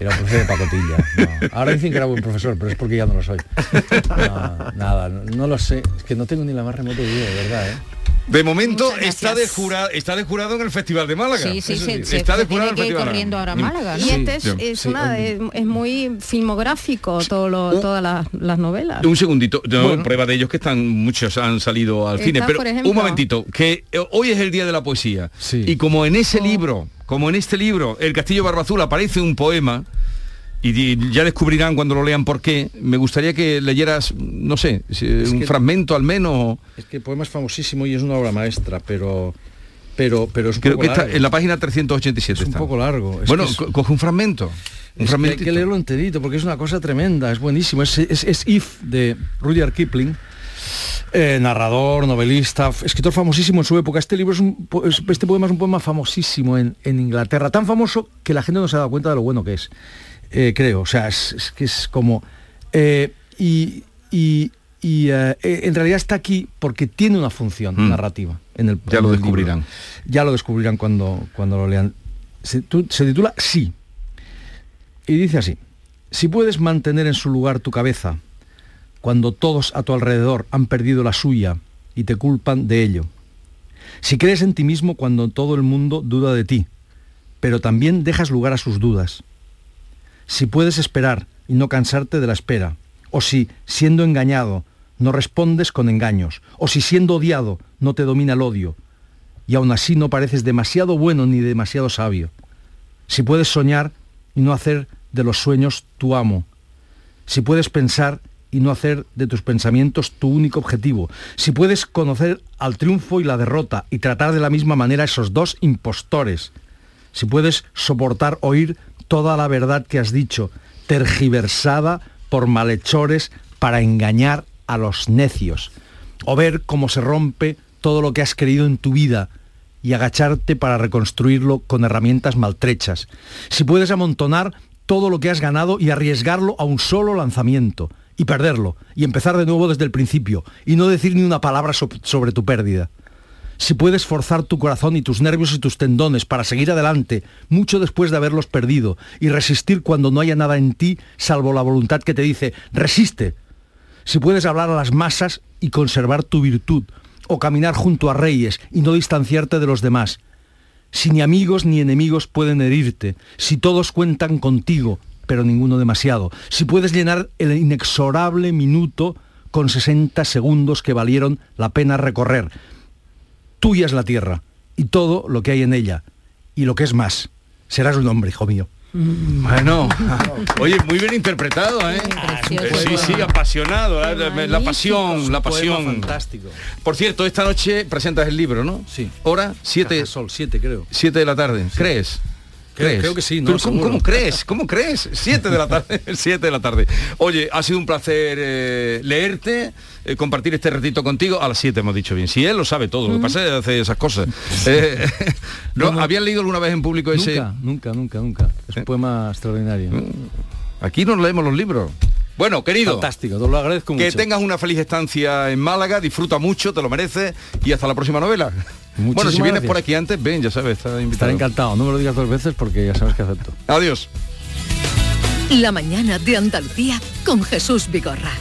Era 0.00 0.10
un 0.10 0.16
profe 0.16 0.38
de 0.38 0.44
pacotilla. 0.44 0.96
no. 1.18 1.48
Ahora 1.52 1.70
dicen 1.70 1.92
que 1.92 1.98
era 1.98 2.06
buen 2.06 2.20
profesor, 2.20 2.56
pero 2.58 2.68
es 2.72 2.76
porque 2.76 2.96
ya 2.96 3.06
no 3.06 3.14
lo 3.14 3.22
soy. 3.22 3.38
No, 4.08 4.72
nada, 4.72 5.08
no, 5.08 5.22
no 5.22 5.46
lo 5.46 5.56
sé. 5.56 5.84
Es 5.98 6.02
que 6.02 6.16
no 6.16 6.26
tengo 6.26 6.42
ni 6.42 6.52
la 6.52 6.64
más 6.64 6.74
remota 6.74 7.00
idea, 7.00 7.30
de 7.30 7.34
verdad, 7.44 7.68
¿eh? 7.68 7.76
De 8.26 8.42
momento 8.42 8.92
está 9.00 9.34
de, 9.36 9.46
jurado, 9.46 9.88
está 9.90 10.16
de 10.16 10.24
jurado 10.24 10.56
en 10.56 10.62
el 10.62 10.70
Festival 10.72 11.06
de 11.06 11.14
Málaga. 11.14 11.44
Sí, 11.52 11.60
sí, 11.60 11.74
Eso 11.74 11.84
se, 11.84 12.04
se- 12.04 12.16
está 12.16 12.34
se 12.34 12.40
de 12.40 12.46
jurado 12.46 12.48
tiene 12.48 12.62
en 12.64 12.68
el 12.70 12.74
que 12.74 12.80
Festival 12.82 13.04
de 13.04 13.10
corriendo 13.10 13.38
ahora 13.38 13.52
a 13.52 13.56
Málaga. 13.56 13.98
Y 13.98 14.10
este 14.10 14.36
es, 14.36 14.42
sí, 14.42 14.50
es 14.58 14.80
sí, 14.80 14.88
una, 14.88 15.12
oye. 15.12 15.32
es, 15.32 15.40
es 15.54 15.64
muy 15.64 16.16
filmográfico 16.20 17.18
todo 17.28 17.48
lo- 17.48 17.68
Un- 17.76 17.80
todas 17.80 18.02
las, 18.02 18.26
las 18.32 18.58
novelas. 18.58 19.04
Un 19.04 19.16
segundito, 19.16 19.62
no, 19.68 19.82
Bueno. 19.88 20.02
prueba 20.02 20.26
de 20.26 20.34
ellos 20.34 20.48
que 20.50 20.56
están 20.56 20.88
muchos 20.88 21.38
han 21.38 21.60
salido 21.60 22.08
al 22.08 22.16
Está, 22.16 22.26
cine, 22.26 22.42
pero 22.46 22.62
ejemplo- 22.62 22.90
un 22.90 22.96
momentito, 22.96 23.44
que 23.52 23.84
eh, 23.92 23.98
hoy 24.10 24.30
es 24.30 24.38
el 24.40 24.50
día 24.50 24.66
de 24.66 24.72
la 24.72 24.82
poesía 24.82 25.30
Sí. 25.38 25.62
y 25.66 25.76
como 25.76 26.04
en 26.04 26.16
Oh. 26.16 26.18
ese 26.18 26.40
libro, 26.40 26.88
como 27.06 27.28
en 27.28 27.36
este 27.36 27.56
libro, 27.56 27.96
El 28.00 28.12
Castillo 28.12 28.42
Barba 28.42 28.62
Azul 28.62 28.80
aparece 28.80 29.20
un 29.20 29.36
poema 29.36 29.84
y 30.74 31.12
ya 31.12 31.24
descubrirán 31.24 31.74
cuando 31.74 31.94
lo 31.94 32.02
lean 32.04 32.24
por 32.24 32.40
qué, 32.40 32.70
me 32.80 32.96
gustaría 32.96 33.34
que 33.34 33.60
leyeras, 33.60 34.14
no 34.14 34.56
sé, 34.56 34.82
si- 34.90 35.06
un 35.06 35.40
que- 35.40 35.46
fragmento 35.46 35.94
al 35.94 36.02
menos. 36.02 36.58
Es 36.76 36.84
que 36.86 36.96
el 36.98 37.02
poema 37.02 37.22
es 37.24 37.28
famosísimo 37.28 37.86
y 37.86 37.94
es 37.94 38.02
una 38.02 38.14
obra 38.14 38.32
maestra, 38.32 38.80
pero 38.80 39.34
pero, 39.96 40.28
pero 40.30 40.50
es 40.50 40.56
un 40.56 40.60
Creo 40.62 40.74
poco 40.74 40.82
que 40.82 40.88
está 40.88 41.02
largo. 41.02 41.16
en 41.16 41.22
la 41.22 41.30
página 41.30 41.56
387 41.56 42.32
Es 42.34 42.40
un 42.40 42.46
está. 42.48 42.58
poco 42.58 42.76
largo. 42.76 43.22
Es 43.22 43.28
bueno, 43.28 43.44
es- 43.44 43.56
coge 43.56 43.92
un 43.92 43.98
fragmento. 43.98 44.52
Un 44.98 45.04
Es 45.06 45.14
que 45.14 45.28
hay 45.30 45.36
que 45.36 45.52
leerlo 45.52 45.74
enterito 45.74 46.20
porque 46.20 46.36
es 46.36 46.44
una 46.44 46.58
cosa 46.58 46.80
tremenda, 46.80 47.32
es 47.32 47.38
buenísimo. 47.38 47.82
Es, 47.82 47.96
es- 47.98 48.24
es 48.24 48.46
If 48.46 48.80
de 48.82 49.16
Rudyard 49.40 49.72
Kipling, 49.72 50.14
eh, 51.12 51.38
narrador, 51.40 52.06
novelista, 52.06 52.70
escritor 52.84 53.12
famosísimo 53.12 53.60
en 53.60 53.64
su 53.64 53.78
época. 53.78 53.98
Este 53.98 54.16
libro 54.18 54.34
es 54.34 54.40
un, 54.40 54.68
es- 54.84 55.02
este 55.08 55.26
poema 55.26 55.46
es 55.46 55.52
un 55.52 55.58
poema 55.58 55.80
famosísimo 55.80 56.58
en, 56.58 56.76
en 56.84 57.00
Inglaterra, 57.00 57.48
tan 57.50 57.64
famoso 57.66 58.08
que 58.22 58.34
la 58.34 58.42
gente 58.42 58.60
no 58.60 58.68
se 58.68 58.76
ha 58.76 58.80
dado 58.80 58.90
cuenta 58.90 59.08
de 59.10 59.14
lo 59.14 59.22
bueno 59.22 59.44
que 59.44 59.54
es. 59.54 59.70
Eh, 60.38 60.52
creo, 60.54 60.82
o 60.82 60.86
sea, 60.86 61.08
es, 61.08 61.32
es 61.32 61.50
que 61.52 61.64
es 61.64 61.88
como... 61.88 62.22
eh, 62.72 63.12
y 63.38 63.82
y- 64.10 64.50
y, 64.82 65.08
eh, 65.10 65.36
en 65.42 65.74
realidad 65.74 65.96
está 65.96 66.14
aquí 66.14 66.46
porque 66.58 66.86
tiene 66.86 67.18
una 67.18 67.30
función 67.30 67.74
Mm. 67.76 67.88
narrativa. 67.88 68.38
En 68.54 68.68
el, 68.68 68.78
Ya 68.86 68.98
en 68.98 69.04
lo 69.04 69.10
el 69.12 69.16
descubrirán. 69.16 69.58
libro. 69.60 69.70
Ya 70.06 70.24
lo 70.24 70.32
descubrirán 70.32 70.76
cuando, 70.76 71.26
cuando 71.34 71.56
lo 71.56 71.66
lean. 71.66 71.94
Se, 72.42 72.62
se 72.90 73.04
titula 73.06 73.34
Sí. 73.38 73.72
Y 75.06 75.14
dice 75.16 75.38
así, 75.38 75.56
si 76.10 76.28
puedes 76.28 76.60
mantener 76.60 77.06
en 77.06 77.14
su 77.14 77.30
lugar 77.30 77.58
tu 77.60 77.70
cabeza 77.70 78.18
cuando 79.00 79.32
todos 79.32 79.72
a 79.74 79.82
tu 79.82 79.92
alrededor 79.92 80.46
han 80.50 80.66
perdido 80.66 81.02
la 81.02 81.12
suya 81.12 81.56
y 81.94 82.04
te 82.04 82.16
culpan 82.16 82.68
de 82.68 82.82
ello. 82.82 83.06
Si 84.00 84.18
crees 84.18 84.42
en 84.42 84.52
ti 84.54 84.64
mismo 84.64 84.94
cuando 84.96 85.28
todo 85.28 85.54
el 85.54 85.62
mundo 85.62 86.02
duda 86.04 86.34
de 86.34 86.44
ti, 86.44 86.66
pero 87.40 87.60
también 87.60 88.04
dejas 88.04 88.30
lugar 88.30 88.52
a 88.52 88.58
sus 88.58 88.78
dudas. 88.80 89.22
Si 90.26 90.46
puedes 90.46 90.78
esperar 90.78 91.26
y 91.48 91.54
no 91.54 91.68
cansarte 91.68 92.20
de 92.20 92.26
la 92.26 92.32
espera, 92.32 92.76
o 93.10 93.20
si, 93.20 93.48
siendo 93.64 94.04
engañado, 94.04 94.64
no 94.98 95.12
respondes 95.12 95.72
con 95.72 95.88
engaños, 95.88 96.42
o 96.58 96.68
si 96.68 96.80
siendo 96.80 97.14
odiado 97.14 97.58
no 97.80 97.94
te 97.94 98.02
domina 98.02 98.32
el 98.32 98.42
odio, 98.42 98.74
y 99.46 99.54
aún 99.54 99.70
así 99.72 99.94
no 99.96 100.10
pareces 100.10 100.44
demasiado 100.44 100.98
bueno 100.98 101.26
ni 101.26 101.40
demasiado 101.40 101.88
sabio. 101.88 102.30
Si 103.06 103.22
puedes 103.22 103.48
soñar 103.48 103.92
y 104.34 104.40
no 104.40 104.52
hacer 104.52 104.88
de 105.12 105.24
los 105.24 105.38
sueños 105.38 105.84
tu 105.98 106.16
amo. 106.16 106.44
Si 107.26 107.40
puedes 107.40 107.70
pensar 107.70 108.20
y 108.50 108.60
no 108.60 108.70
hacer 108.70 109.06
de 109.14 109.26
tus 109.26 109.42
pensamientos 109.42 110.12
tu 110.12 110.28
único 110.28 110.60
objetivo. 110.60 111.10
Si 111.36 111.52
puedes 111.52 111.86
conocer 111.86 112.40
al 112.58 112.78
triunfo 112.78 113.20
y 113.20 113.24
la 113.24 113.36
derrota 113.36 113.86
y 113.90 113.98
tratar 113.98 114.32
de 114.32 114.40
la 114.40 114.50
misma 114.50 114.76
manera 114.76 115.02
a 115.02 115.04
esos 115.04 115.32
dos 115.32 115.56
impostores. 115.60 116.52
Si 117.12 117.26
puedes 117.26 117.64
soportar 117.74 118.38
oír 118.40 118.76
toda 119.08 119.36
la 119.36 119.48
verdad 119.48 119.86
que 119.86 119.98
has 119.98 120.12
dicho, 120.12 120.50
tergiversada 120.86 122.00
por 122.28 122.46
malhechores 122.46 123.30
para 123.58 123.80
engañar 123.80 124.44
a 124.66 124.76
los 124.78 125.08
necios. 125.08 125.70
O 126.24 126.36
ver 126.36 126.62
cómo 126.62 126.88
se 126.88 127.00
rompe 127.00 127.56
todo 127.80 128.02
lo 128.02 128.12
que 128.12 128.22
has 128.22 128.34
creído 128.34 128.66
en 128.66 128.78
tu 128.78 128.92
vida 128.92 129.28
y 129.82 129.92
agacharte 129.92 130.56
para 130.56 130.78
reconstruirlo 130.78 131.60
con 131.60 131.84
herramientas 131.84 132.36
maltrechas. 132.36 133.06
Si 133.48 133.62
puedes 133.64 133.90
amontonar 133.90 134.54
todo 134.86 135.10
lo 135.10 135.20
que 135.20 135.30
has 135.30 135.40
ganado 135.40 135.78
y 135.78 135.90
arriesgarlo 135.90 136.56
a 136.58 136.64
un 136.64 136.78
solo 136.78 137.14
lanzamiento 137.14 137.90
y 138.16 138.24
perderlo 138.24 138.76
y 138.94 139.04
empezar 139.04 139.36
de 139.36 139.46
nuevo 139.46 139.68
desde 139.68 139.84
el 139.84 139.90
principio 139.90 140.44
y 140.64 140.76
no 140.76 140.88
decir 140.88 141.14
ni 141.14 141.22
una 141.22 141.40
palabra 141.40 141.72
so- 141.72 141.88
sobre 142.02 142.32
tu 142.32 142.44
pérdida. 142.44 142.90
Si 143.58 143.74
puedes 143.74 144.06
forzar 144.06 144.42
tu 144.42 144.58
corazón 144.58 144.96
y 144.96 145.02
tus 145.02 145.20
nervios 145.20 145.52
y 145.54 145.58
tus 145.58 145.78
tendones 145.78 146.24
para 146.24 146.44
seguir 146.44 146.70
adelante 146.70 147.22
mucho 147.48 147.78
después 147.78 148.10
de 148.10 148.16
haberlos 148.16 148.46
perdido 148.46 148.96
y 149.20 149.28
resistir 149.28 149.82
cuando 149.82 150.10
no 150.10 150.20
haya 150.20 150.36
nada 150.36 150.56
en 150.56 150.74
ti 150.74 150.98
salvo 151.16 151.52
la 151.52 151.62
voluntad 151.62 152.02
que 152.02 152.14
te 152.14 152.22
dice, 152.22 152.52
resiste. 152.72 153.34
Si 154.04 154.18
puedes 154.18 154.46
hablar 154.46 154.70
a 154.70 154.76
las 154.76 154.92
masas 154.92 155.40
y 155.60 155.70
conservar 155.70 156.22
tu 156.22 156.40
virtud 156.40 156.84
o 157.28 157.38
caminar 157.38 157.74
junto 157.74 158.10
a 158.10 158.14
reyes 158.14 158.60
y 158.70 158.82
no 158.82 158.92
distanciarte 158.92 159.58
de 159.58 159.66
los 159.66 159.80
demás. 159.80 160.18
Si 160.92 161.10
ni 161.10 161.20
amigos 161.20 161.64
ni 161.64 161.80
enemigos 161.80 162.26
pueden 162.26 162.60
herirte, 162.60 163.16
si 163.36 163.56
todos 163.56 163.92
cuentan 163.92 164.38
contigo, 164.38 164.98
pero 165.26 165.44
ninguno 165.44 165.78
demasiado, 165.78 166.30
si 166.48 166.64
puedes 166.64 166.92
llenar 166.92 167.28
el 167.38 167.56
inexorable 167.56 168.52
minuto 168.52 169.16
con 169.50 169.68
60 169.68 170.24
segundos 170.24 170.82
que 170.82 170.92
valieron 170.92 171.38
la 171.56 171.70
pena 171.70 171.96
recorrer. 171.96 172.50
Tuya 173.60 173.86
es 173.86 173.92
la 173.92 174.02
tierra 174.02 174.42
y 174.76 174.84
todo 174.84 175.24
lo 175.28 175.42
que 175.42 175.52
hay 175.52 175.62
en 175.62 175.72
ella. 175.74 176.02
Y 176.54 176.64
lo 176.64 176.74
que 176.74 176.84
es 176.84 176.94
más, 176.94 177.28
serás 177.68 177.96
un 177.96 178.06
hombre, 178.08 178.30
hijo 178.30 178.46
mío. 178.46 178.68
Bueno, 178.92 179.88
oye, 180.60 180.78
muy 180.86 180.98
bien 180.98 181.12
interpretado, 181.12 181.90
¿eh? 181.90 182.00
Sí, 182.48 182.56
sí, 182.96 183.12
apasionado, 183.20 184.00
la, 184.00 184.14
la- 184.46 184.60
pasión, 184.60 185.30
la 185.30 185.42
pasión. 185.42 185.84
fantástico. 185.84 186.48
Por 186.82 186.96
cierto, 186.96 187.26
esta 187.26 187.44
noche 187.44 187.84
presentas 187.84 188.26
el 188.26 188.36
libro, 188.38 188.64
¿no? 188.64 188.82
Sí. 188.88 189.10
Hora 189.24 189.54
7 189.62 189.96
Caja 190.00 190.06
Sol, 190.06 190.30
siete, 190.30 190.60
creo. 190.60 190.86
siete 190.90 191.18
de 191.18 191.24
la 191.26 191.34
tarde. 191.36 191.66
¿Crees? 191.74 192.20
¿Crees? 192.76 193.00
creo 193.00 193.14
que 193.14 193.22
sí, 193.22 193.40
no, 193.40 193.56
¿Tú 193.56 193.62
¿Cómo, 193.80 194.00
crees? 194.00 194.44
¿Cómo 194.44 194.66
crees? 194.66 195.08
7 195.12 195.48
de 195.50 195.58
la 195.58 195.66
tarde, 195.66 196.00
7 196.14 196.38
de 196.38 196.50
la 196.50 196.60
tarde. 196.60 196.86
Oye, 197.18 197.48
ha 197.50 197.62
sido 197.62 197.78
un 197.78 197.86
placer 197.86 198.36
eh, 198.40 199.00
leerte, 199.02 199.72
eh, 200.04 200.16
compartir 200.16 200.54
este 200.54 200.70
ratito 200.70 201.02
contigo. 201.02 201.40
A 201.42 201.48
las 201.48 201.58
7 201.58 201.80
hemos 201.80 201.94
dicho 201.94 202.14
bien. 202.14 202.28
Si 202.28 202.44
él 202.44 202.56
lo 202.56 202.64
sabe 202.64 202.88
todo, 202.88 203.08
lo 203.08 203.14
que 203.14 203.20
pasa 203.20 203.42
es 203.42 203.50
que 203.50 203.56
hace 203.56 203.80
esas 203.80 203.96
cosas. 203.96 204.28
Eh, 204.66 205.06
¿no? 205.74 205.86
No, 205.86 205.92
no. 205.92 206.00
¿Habían 206.00 206.24
leído 206.24 206.40
alguna 206.40 206.58
vez 206.58 206.72
en 206.72 206.82
público 206.82 207.12
ese? 207.12 207.36
Nunca, 207.36 207.54
nunca, 207.62 207.92
nunca, 207.92 208.18
nunca. 208.20 208.50
Es 208.68 208.76
un 208.76 208.84
poema 208.84 209.28
extraordinario. 209.30 209.90
Aquí 210.80 211.04
nos 211.04 211.18
leemos 211.18 211.44
los 211.44 211.54
libros. 211.54 211.90
Bueno, 212.36 212.62
querido. 212.62 212.92
Fantástico, 212.92 213.38
te 213.38 213.48
lo 213.48 213.56
agradezco 213.56 213.96
Que 213.96 214.04
mucho. 214.04 214.16
tengas 214.18 214.42
una 214.42 214.58
feliz 214.58 214.78
estancia 214.78 215.50
en 215.50 215.58
Málaga, 215.58 216.00
disfruta 216.00 216.38
mucho, 216.38 216.74
te 216.74 216.82
lo 216.82 216.90
mereces 216.90 217.34
y 217.64 217.72
hasta 217.72 217.86
la 217.86 217.94
próxima 217.94 218.20
novela. 218.20 218.52
Bueno, 218.98 219.30
si 219.30 219.36
vienes 219.36 219.52
gracias. 219.52 219.68
por 219.68 219.76
aquí 219.76 219.94
antes, 219.94 220.22
ven, 220.22 220.42
ya 220.42 220.50
sabes, 220.50 220.78
está 220.78 220.90
invitado. 220.90 221.12
Estaré 221.12 221.32
encantado. 221.32 221.76
No 221.76 221.84
me 221.84 221.92
lo 221.92 221.98
digas 221.98 222.14
dos 222.14 222.28
veces 222.28 222.54
porque 222.56 222.86
ya 222.86 222.94
sabes 222.94 223.14
que 223.14 223.22
acepto. 223.22 223.52
Adiós. 223.66 224.08
La 225.50 225.70
mañana 225.70 226.18
de 226.18 226.36
Andalucía 226.36 227.00
con 227.24 227.42
Jesús 227.42 227.88
Vigorra. 227.90 228.32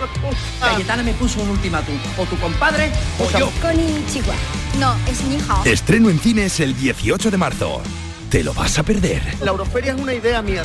Cayetana 0.60 1.02
me 1.02 1.12
puso 1.14 1.40
un 1.40 1.50
ultimátum. 1.50 1.94
O 2.18 2.24
tu 2.26 2.36
compadre 2.38 2.90
o 3.18 3.38
yo. 3.38 3.50
Konnichiwa. 3.60 4.34
No, 4.78 4.94
es 5.10 5.22
mi 5.24 5.36
hija. 5.36 5.62
Estreno 5.64 6.10
en 6.10 6.18
cines 6.18 6.60
el 6.60 6.76
18 6.76 7.30
de 7.30 7.36
marzo. 7.36 7.82
¿Te 8.30 8.42
lo 8.42 8.54
vas 8.54 8.78
a 8.78 8.82
perder? 8.82 9.22
La 9.42 9.50
Euroferia 9.50 9.92
es 9.92 10.00
una 10.00 10.14
idea 10.14 10.40
mía. 10.42 10.64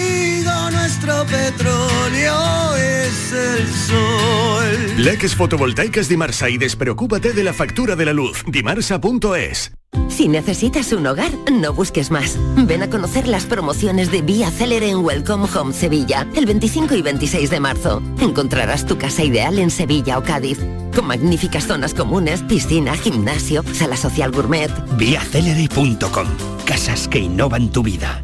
nuestro 1.01 1.25
petróleo 1.25 2.75
es 2.75 3.33
el 3.33 3.67
sol. 3.73 5.03
Leques 5.03 5.35
fotovoltaicas 5.35 6.07
Dimarsa 6.07 6.49
y 6.49 6.57
despreocúpate 6.57 7.33
de 7.33 7.43
la 7.43 7.53
factura 7.53 7.95
de 7.95 8.05
la 8.05 8.13
luz. 8.13 8.43
Dimarsa.es. 8.47 9.71
Si 10.09 10.27
necesitas 10.27 10.93
un 10.93 11.07
hogar, 11.07 11.31
no 11.51 11.73
busques 11.73 12.11
más. 12.11 12.37
Ven 12.55 12.83
a 12.83 12.89
conocer 12.89 13.27
las 13.27 13.45
promociones 13.45 14.11
de 14.11 14.21
Vía 14.21 14.51
Célere 14.51 14.89
en 14.89 14.99
Welcome 14.99 15.47
Home 15.55 15.73
Sevilla, 15.73 16.27
el 16.35 16.45
25 16.45 16.95
y 16.95 17.01
26 17.01 17.49
de 17.49 17.59
marzo. 17.59 18.01
Encontrarás 18.19 18.85
tu 18.85 18.97
casa 18.97 19.23
ideal 19.23 19.59
en 19.59 19.69
Sevilla 19.69 20.17
o 20.17 20.23
Cádiz, 20.23 20.59
con 20.95 21.07
magníficas 21.07 21.65
zonas 21.65 21.93
comunes, 21.93 22.43
piscina, 22.43 22.95
gimnasio, 22.95 23.63
sala 23.73 23.97
social 23.97 24.31
gourmet. 24.31 24.71
Viacelere.com. 24.97 26.27
Casas 26.65 27.07
que 27.07 27.19
innovan 27.19 27.71
tu 27.71 27.83
vida. 27.83 28.23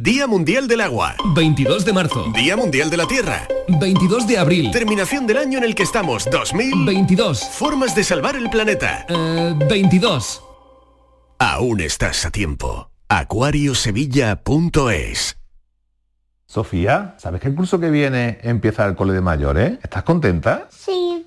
Día 0.00 0.26
Mundial 0.26 0.66
del 0.68 0.80
Agua. 0.80 1.14
22 1.34 1.84
de 1.84 1.92
marzo. 1.92 2.24
Día 2.34 2.56
Mundial 2.56 2.88
de 2.88 2.96
la 2.96 3.06
Tierra. 3.06 3.46
22 3.68 4.26
de 4.26 4.38
abril. 4.38 4.70
Terminación 4.70 5.26
del 5.26 5.36
año 5.36 5.58
en 5.58 5.64
el 5.64 5.74
que 5.74 5.82
estamos. 5.82 6.24
2022. 6.30 7.44
Formas 7.52 7.94
de 7.94 8.02
salvar 8.02 8.34
el 8.36 8.48
planeta. 8.48 9.04
22. 9.68 10.42
Aún 11.38 11.80
estás 11.80 12.24
a 12.24 12.30
tiempo. 12.30 12.88
Acuariosevilla.es 13.08 15.36
Sofía, 16.46 17.14
¿sabes 17.18 17.42
que 17.42 17.48
el 17.48 17.54
curso 17.54 17.78
que 17.80 17.90
viene 17.90 18.38
empieza 18.42 18.86
el 18.86 18.94
cole 18.94 19.12
de 19.12 19.20
mayores? 19.20 19.78
¿Estás 19.82 20.04
contenta? 20.04 20.68
Sí, 20.70 21.26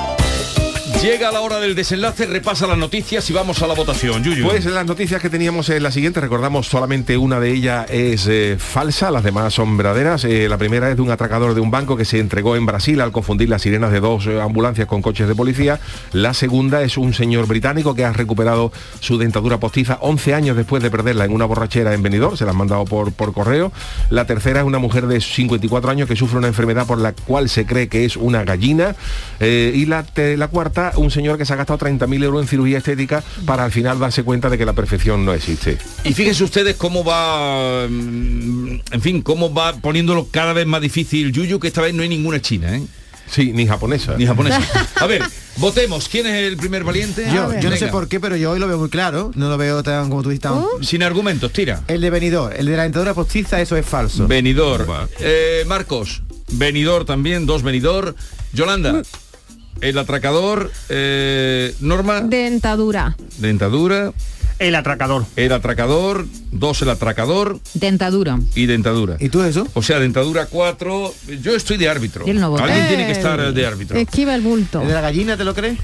Llega 1.01 1.31
la 1.31 1.41
hora 1.41 1.59
del 1.59 1.73
desenlace, 1.73 2.27
repasa 2.27 2.67
las 2.67 2.77
noticias 2.77 3.27
y 3.27 3.33
vamos 3.33 3.63
a 3.63 3.67
la 3.67 3.73
votación. 3.73 4.21
Pues 4.43 4.65
las 4.65 4.85
noticias 4.85 5.19
que 5.19 5.31
teníamos 5.31 5.67
en 5.69 5.81
la 5.81 5.91
siguiente, 5.91 6.21
recordamos 6.21 6.67
solamente 6.67 7.17
una 7.17 7.39
de 7.39 7.49
ellas 7.49 7.87
es 7.89 8.27
eh, 8.27 8.57
falsa, 8.59 9.09
las 9.09 9.23
demás 9.23 9.51
son 9.55 9.77
verdaderas. 9.77 10.25
Eh, 10.25 10.47
la 10.47 10.59
primera 10.59 10.91
es 10.91 10.97
de 10.97 11.01
un 11.01 11.09
atracador 11.09 11.55
de 11.55 11.61
un 11.61 11.71
banco 11.71 11.97
que 11.97 12.05
se 12.05 12.19
entregó 12.19 12.55
en 12.55 12.67
Brasil 12.67 13.01
al 13.01 13.11
confundir 13.11 13.49
las 13.49 13.63
sirenas 13.63 13.91
de 13.91 13.99
dos 13.99 14.27
eh, 14.27 14.39
ambulancias 14.39 14.85
con 14.85 15.01
coches 15.01 15.27
de 15.27 15.33
policía. 15.33 15.79
La 16.13 16.35
segunda 16.35 16.83
es 16.83 16.99
un 16.99 17.15
señor 17.15 17.47
británico 17.47 17.95
que 17.95 18.05
ha 18.05 18.13
recuperado 18.13 18.71
su 18.99 19.17
dentadura 19.17 19.59
postiza 19.59 19.97
11 20.01 20.35
años 20.35 20.55
después 20.55 20.83
de 20.83 20.91
perderla 20.91 21.25
en 21.25 21.33
una 21.33 21.45
borrachera 21.45 21.95
en 21.95 22.03
Benidorm, 22.03 22.37
se 22.37 22.45
la 22.45 22.51
han 22.51 22.57
mandado 22.57 22.85
por, 22.85 23.11
por 23.11 23.33
correo. 23.33 23.71
La 24.11 24.25
tercera 24.25 24.59
es 24.59 24.67
una 24.67 24.77
mujer 24.77 25.07
de 25.07 25.19
54 25.19 25.89
años 25.89 26.07
que 26.07 26.15
sufre 26.15 26.37
una 26.37 26.47
enfermedad 26.47 26.85
por 26.85 26.99
la 26.99 27.13
cual 27.13 27.49
se 27.49 27.65
cree 27.65 27.87
que 27.87 28.05
es 28.05 28.17
una 28.17 28.43
gallina. 28.43 28.95
Y 29.39 29.87
la, 29.87 30.05
la 30.15 30.47
cuarta, 30.47 30.90
un 30.97 31.11
señor 31.11 31.37
que 31.37 31.45
se 31.45 31.53
ha 31.53 31.55
gastado 31.55 31.79
30.000 31.79 32.23
euros 32.23 32.41
en 32.41 32.47
cirugía 32.47 32.77
estética 32.79 33.23
para 33.45 33.63
al 33.63 33.71
final 33.71 33.99
darse 33.99 34.23
cuenta 34.23 34.49
de 34.49 34.57
que 34.57 34.65
la 34.65 34.73
perfección 34.73 35.25
no 35.25 35.33
existe. 35.33 35.77
Y 36.03 36.13
fíjense 36.13 36.43
ustedes 36.43 36.75
cómo 36.75 37.03
va, 37.03 37.87
mm, 37.89 38.79
en 38.91 39.01
fin, 39.01 39.21
cómo 39.21 39.53
va 39.53 39.73
poniéndolo 39.73 40.27
cada 40.31 40.53
vez 40.53 40.65
más 40.67 40.81
difícil 40.81 41.31
Yuyu, 41.31 41.59
que 41.59 41.67
esta 41.67 41.81
vez 41.81 41.93
no 41.93 42.03
hay 42.03 42.09
ninguna 42.09 42.41
china, 42.41 42.75
¿eh? 42.75 42.81
Sí, 43.29 43.53
ni 43.53 43.65
japonesa. 43.65 44.17
Ni 44.17 44.25
japonesa. 44.25 44.59
A 44.95 45.07
ver, 45.07 45.23
votemos. 45.55 46.09
¿Quién 46.09 46.27
es 46.27 46.33
el 46.51 46.57
primer 46.57 46.83
valiente? 46.83 47.25
Yo, 47.33 47.57
yo 47.61 47.69
no 47.69 47.77
sé 47.77 47.87
por 47.87 48.09
qué, 48.09 48.19
pero 48.19 48.35
yo 48.35 48.51
hoy 48.51 48.59
lo 48.59 48.67
veo 48.67 48.77
muy 48.77 48.89
claro. 48.89 49.31
No 49.35 49.47
lo 49.47 49.57
veo 49.57 49.81
tan 49.83 50.09
como 50.09 50.21
tú 50.21 50.29
dices. 50.31 50.41
tan- 50.41 50.61
Sin 50.81 51.01
argumentos, 51.01 51.53
tira. 51.53 51.81
El 51.87 52.01
de 52.01 52.09
venidor, 52.09 52.53
el 52.57 52.65
de 52.65 52.75
la 52.75 52.83
dentadura 52.83 53.13
postiza, 53.13 53.61
eso 53.61 53.77
es 53.77 53.85
falso. 53.85 54.27
Venidor. 54.27 54.85
Eh, 55.21 55.63
Marcos, 55.65 56.23
venidor 56.51 57.05
también, 57.05 57.45
dos 57.45 57.63
venidor. 57.63 58.15
Yolanda, 58.51 59.01
el 59.79 59.97
atracador, 59.97 60.71
eh, 60.89 61.73
Norma, 61.79 62.21
Dentadura. 62.21 63.15
dentadura. 63.37 64.11
El 64.59 64.75
atracador. 64.75 65.25
El 65.37 65.53
atracador, 65.53 66.27
dos 66.51 66.83
el 66.83 66.89
atracador 66.89 67.59
Dentadura. 67.73 68.39
y 68.53 68.67
dentadura. 68.67 69.17
¿Y 69.19 69.29
tú 69.29 69.41
eso? 69.41 69.67
O 69.73 69.81
sea, 69.81 69.99
dentadura 69.99 70.45
cuatro. 70.45 71.13
Yo 71.41 71.55
estoy 71.55 71.77
de 71.77 71.89
árbitro. 71.89 72.27
Y 72.27 72.29
él 72.31 72.39
no. 72.39 72.55
Alguien 72.57 72.87
tiene 72.87 73.07
que 73.07 73.11
estar 73.13 73.53
de 73.53 73.65
árbitro. 73.65 73.97
Esquiva 73.97 74.35
el 74.35 74.41
bulto. 74.41 74.81
¿El 74.81 74.89
de 74.89 74.93
la 74.93 75.01
gallina 75.01 75.35
te 75.35 75.45
lo 75.45 75.55
crees? 75.55 75.79